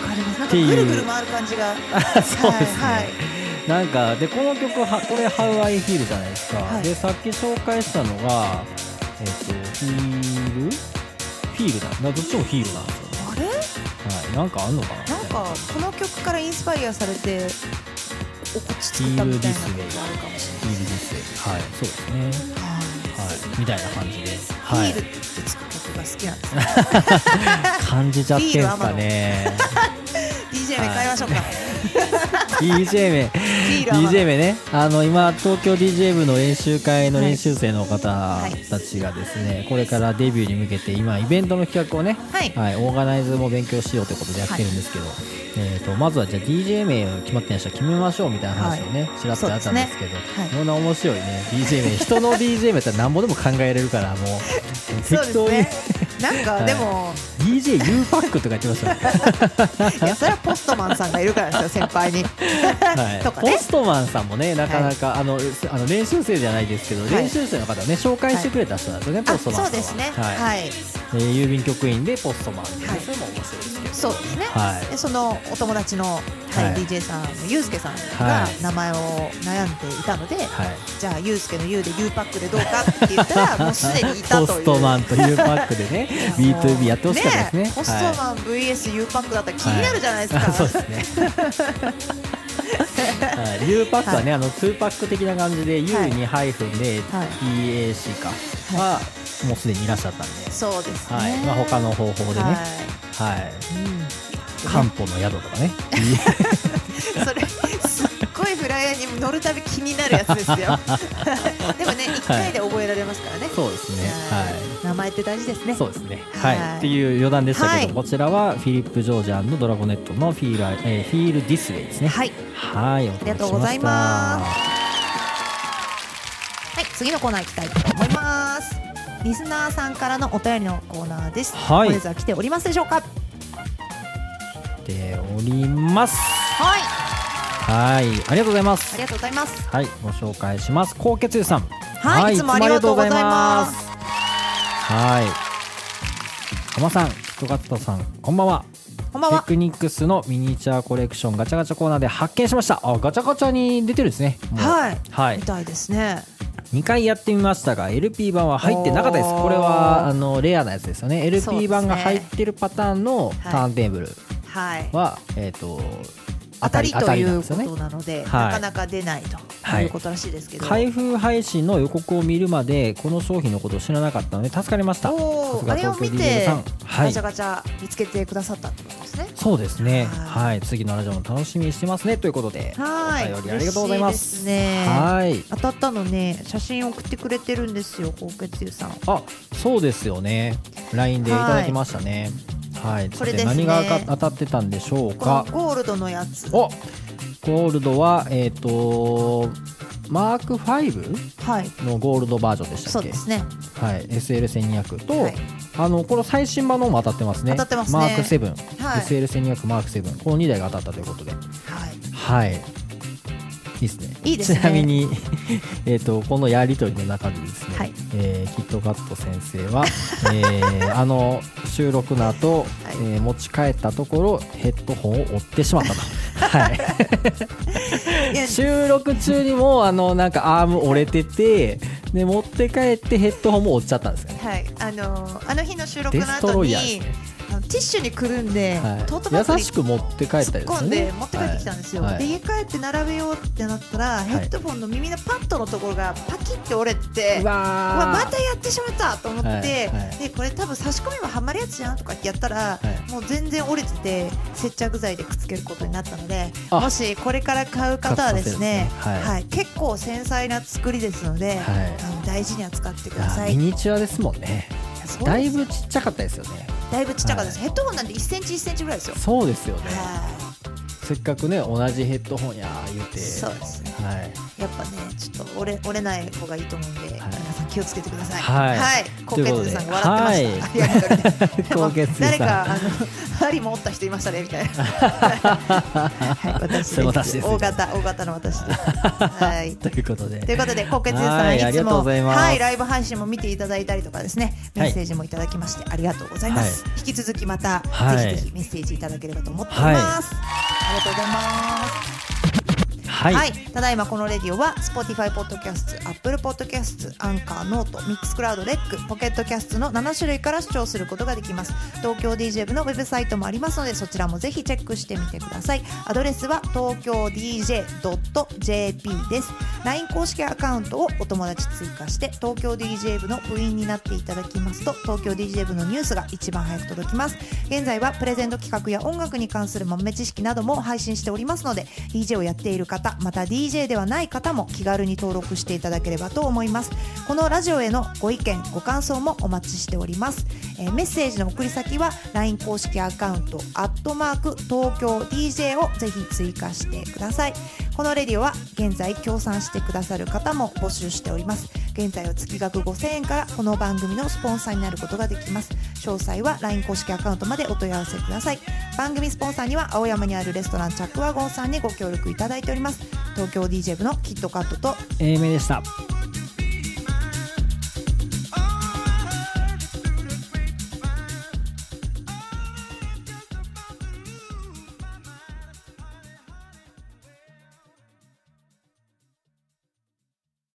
[0.00, 1.66] わかりまぐるぐる回る感じが。
[1.66, 1.76] はい、
[2.24, 3.68] そうですね、はいはい。
[3.68, 6.82] なんかでこの曲はこれハワイヒールじゃないですか、はい。
[6.82, 8.64] でさっき紹介したのが
[9.20, 9.32] えっ、と
[9.76, 10.70] ヒール？
[10.72, 11.90] フィールだ。
[12.00, 13.44] などっちもヒールなんですよあれ？
[13.44, 13.52] は
[14.32, 15.04] い、なんかあんのかな？
[15.04, 17.46] なんかこの曲からインスパイアされて
[18.56, 21.60] おこっち作ったみたいなことがあるかもしヒールですねはい。
[21.76, 22.16] そうですね。
[22.16, 22.72] れない。
[23.20, 23.60] はい。
[23.60, 24.28] みたいな感じで
[24.66, 24.90] は、はい。
[24.90, 26.62] いビールってつく曲が好きなんですね
[27.88, 29.56] 感じちゃってんすかね。
[30.52, 31.34] DJ 名変えましょうか、
[32.60, 33.20] DJ 名。
[33.20, 34.56] ールはまだ DJ 名ね。
[34.72, 42.76] あの今東京 DJ 部の練習会の練習生の方いたちがですね、これからデビューに向けて今イベントの企画をね、はい。
[42.76, 45.04] オーガナイズも勉強しようということでやってるんですけど、
[45.58, 50.50] えー、とまずはじゃあ DJ 名決まってない人は決めましょうみたいな話をね、ちらっとやったんですけどい。
[50.56, 51.96] こんな面白いね DJ 名。
[51.96, 54.40] 人の DJ 名やったらなんぼでも考えれるからもう。
[55.08, 55.70] 適当に、ね
[56.20, 57.12] なんかでも、
[57.60, 62.22] DJU パックとか言ってましたねいやそれはポストマンさんがいるからですよ先輩に。
[62.22, 63.24] はい。
[63.24, 63.52] とかね。
[63.52, 65.38] ポストマンさんもねなかなか、あの
[65.70, 67.22] あの練習生じゃないですけど、はい。
[67.22, 69.70] 練習生の方をね紹介してくれた人なんですよね、あポストマンさんは。
[69.70, 70.12] そうですね。
[70.16, 70.36] はい。
[70.36, 72.64] はい、えー郵便局員でポストマン。
[72.64, 73.00] はい。
[73.00, 76.74] それも面白いですけどそうですね、はいでそのお友達の、はいはい。
[76.74, 80.46] DJ さんのゆうすけさんはがい名前を悩んでいたので、はい。
[80.98, 84.46] じゃあゆうすけの U で U パックでどうかって言ったらもうすでにいたという。
[84.46, 87.72] ポストマンと U パックでね B2B やってほしかったですね。
[87.74, 90.50] ポストマン VS U パックだったら気になるじゃないですか、はい。
[90.50, 91.26] あそうですね。
[93.36, 93.70] はい。
[93.70, 96.10] U パックはね、あの2パック的な感じで U はい。
[96.10, 97.26] にハイフンではい。
[97.92, 98.30] EAC か
[98.76, 99.00] は
[99.46, 101.36] もうすでにいらっしゃったんで、そうですね、はい。
[101.38, 103.30] まあ、他の方法でね、はい。
[103.30, 103.52] はい、
[104.64, 104.68] うん。
[104.68, 105.70] 漢方の宿とかね。
[107.24, 107.42] それ
[108.36, 110.56] ごいフライヤーに乗るたび気になるやつですよ。
[111.78, 114.10] でもね一回で覚えられますからね、そうですね。
[114.30, 114.54] はい。
[114.86, 115.74] 名前って大事ですね。
[115.74, 116.22] そうですね。
[116.34, 116.56] ははい。
[116.56, 116.78] い。
[116.78, 117.88] っていう余談でしたけど、はい。
[117.90, 122.08] こちらはフィリップ・ジョージャンのドラゴネットのフィーラー、えーフィール・ディスウェイですね。
[122.08, 122.32] はい。
[122.54, 123.08] はい。
[123.08, 124.42] ありがとうございます。
[126.76, 126.86] はい。
[126.96, 128.76] 次のコーナー行きたいと思います。
[129.24, 131.54] リスナーさんからのお便りのコーナーです。
[131.56, 131.88] はい。
[131.90, 133.02] 本日は来ておりますでしょうか？
[134.86, 136.16] でおります。
[136.16, 136.95] はい
[137.66, 138.04] はい。
[138.04, 139.02] ありがとうございますあり。
[139.02, 139.86] がとうございますはい。
[140.02, 140.94] ご紹介します。
[140.96, 141.60] 高血流さん。
[141.60, 144.06] はいいつもありがとうございますいつもありがとうございま
[144.76, 145.24] すはい。
[146.74, 148.64] 浜さん、人型さん、こんばんは。
[149.12, 152.78] こんばんはテクニックスのミニチュアコレクションガチャガチャコーナーで発見しました。
[152.84, 154.38] あ、ガチャガチャに出てるんですね。
[154.56, 155.42] はいはいみ。
[155.42, 156.22] たいですね
[156.72, 164.08] 2回やってみましたが LP 版は入ってなかったですこれはあのレアなやつですよね LP 版が入ってるパターンのターンテーブル
[164.46, 165.80] はいは、えっ、と
[166.60, 168.46] 当たりということなので、はい。
[168.46, 169.84] なかなか出ないとはい。
[169.84, 175.10] いうことらしいですけど、開封配信の予告を見るまでこの商品のことを知らなかったので助かりました。
[175.10, 175.12] あ
[175.74, 176.48] れを見て
[176.96, 179.28] ガチャガチャ見つけてくださったってことですね。
[179.34, 180.04] そうですね。
[180.04, 180.60] ははい。
[180.60, 182.16] 次のラジオも楽しみにしてますね。
[182.16, 183.32] ということではい。
[183.32, 184.44] お便りありがとうございます。
[184.44, 184.86] ね。
[184.86, 185.42] はい。
[185.50, 188.92] 当たったのね写真送ってくれてるんですよ高血流さん。
[189.06, 189.22] あ
[189.54, 190.58] そうですよね。
[190.92, 192.22] LINE でいただきましたね。
[192.22, 192.55] はい、
[193.18, 193.44] これですね。
[193.44, 195.44] 何が当たってたんでしょうか？
[195.50, 196.48] ゴールドのやつ。
[196.54, 196.68] お
[197.44, 199.48] ゴールドはえっ、と
[200.08, 201.70] マーク5はい。
[201.84, 203.08] のゴールドバージョンでしたっけ？
[203.08, 203.42] そうですね。
[203.80, 204.06] はい。
[204.06, 205.34] SL1200 と、はい。
[205.78, 207.52] あのこの最新版のも当たってますね。
[207.52, 207.98] 当たってますね。
[207.98, 209.00] マーク7、はい。
[209.02, 211.32] SL1200 マーク7この2台が当たったということで。
[211.32, 211.42] はい。
[212.12, 212.85] はい
[213.80, 215.06] いいですねいいですねちなみに
[215.86, 219.84] えっとこのやり取りの中でですね、はいえーキットカット先生は、
[220.32, 221.40] えーあの
[221.74, 222.66] 収録の後、はい
[223.02, 226.00] えー持ち帰ったところヘッドホンを折ってしまったと。
[226.58, 226.78] はい
[228.48, 231.78] 収録中にもあのなんかアーム折れてて
[232.12, 234.40] で持って帰ってヘッドホンも折っちゃったんですよね。
[234.42, 236.78] はいあのーあの日の収録の後にね。
[237.66, 239.06] ティッシュにくるんで、はい。
[239.06, 240.96] トートバッグに優しく持って帰ったりです突っ込んね。
[241.06, 242.14] で持って帰ってきたんですよ、はい。
[242.14, 242.26] はい。
[242.26, 249.60] で家帰って並べようってなったら、ヘッドフォンの耳のパッドのところがパキって折れててううわわーまたやってしまったと思って、はい。
[249.60, 250.18] はい。
[250.18, 253.10] でこれ多分差し込めばはまるやつじゃんとかってやったら、はい。
[253.10, 256.80] もう全然折れてて接着剤でくっつけることになったのであ。
[256.80, 259.44] もしこれから買う方はですねはい。
[259.44, 261.56] 結構繊細な作りですので、はい。
[261.56, 263.46] あの大事に扱ってくださ。
[263.48, 263.56] い。
[263.56, 264.68] ミニチュアですもんね。
[265.24, 266.66] だいぶちっちゃかったですよね。
[266.90, 269.16] だいぶちっちゃかったです、はいヘッドホンなんて1センチ1センチぐらいですよ。
[269.16, 269.82] そうですよね。
[271.06, 273.18] はせっかくね同じヘッドホンや言うて。
[273.18, 273.94] い、そうですね。
[274.04, 274.32] はい。
[274.60, 278.42] やっぱね、ちょっと折れ折れない方がいいと思うんで、皆さん気をつけてください。
[278.42, 280.66] はい高血流さんが笑ってました。
[280.66, 281.74] ありがとうございます。
[281.74, 282.74] 高血流さん誰かあの
[283.36, 284.70] 針も折った人いましたねみたいな。
[284.84, 286.64] はい、
[287.04, 287.46] 私です。
[287.46, 288.80] 大型大型の私です。
[288.80, 289.76] はい。
[289.80, 290.40] ということで。
[290.40, 296.82] ということで、高血流さんはいつもはいライブ配信も見ていただいたりとかですね、はいメッセージもいただきましてありがとうございます。
[296.82, 300.34] は引き続きまた、はいぜひぜひメッセージいただければと思っております。
[300.96, 302.15] ありがとうございます。
[303.26, 303.34] はい。
[303.34, 311.72] はい、ただいまこのレディオは Spotify ポッドキャスト、Apple ポッドキャスト、 Anchor、note、Mixcloud、レック、 Pocket Casts の7種類から視聴することができます。
[311.96, 315.82] 東京 DJ 部のウェブサイトもありますので、そちらもぜひチェックしてみてください。
[316.04, 319.50] アドレスは東京 DJ.jp です。
[319.84, 327.36] LINE 公式アカウントをお友達追加して、東京 DJ 部の部員になっていただきますと、東京 DJ 部のニュースが一番早く届きます。
[327.66, 336.90] 現在はプレゼント企画や音楽に関する豆知識なども配信しておりますので DJ をやっている方また DJ ではない方も気軽に登録していただければと思います。
[337.26, 340.46] このラジオへのご意見ご感想もお待ちしております、
[340.78, 347.54] えーメッセージの送り先は LINE 公式アカウント「アットマーク東京 DJ」をぜひ追加してください。
[347.96, 351.70] このレディオは現在協賛してくださる方も募集しております。
[351.94, 355.70] 現在は月額5000円からこの番組のスポンサーになることができます。
[356.06, 358.58] 詳細は LINE 公式アカウントまでお問い合わせください。
[358.98, 363.00] 番組スポンサーには青山にあるレストランチャックワゴンさんにご協力いただいております。
[363.34, 365.82] 東京 DJ 部のキットカットと A 名でした。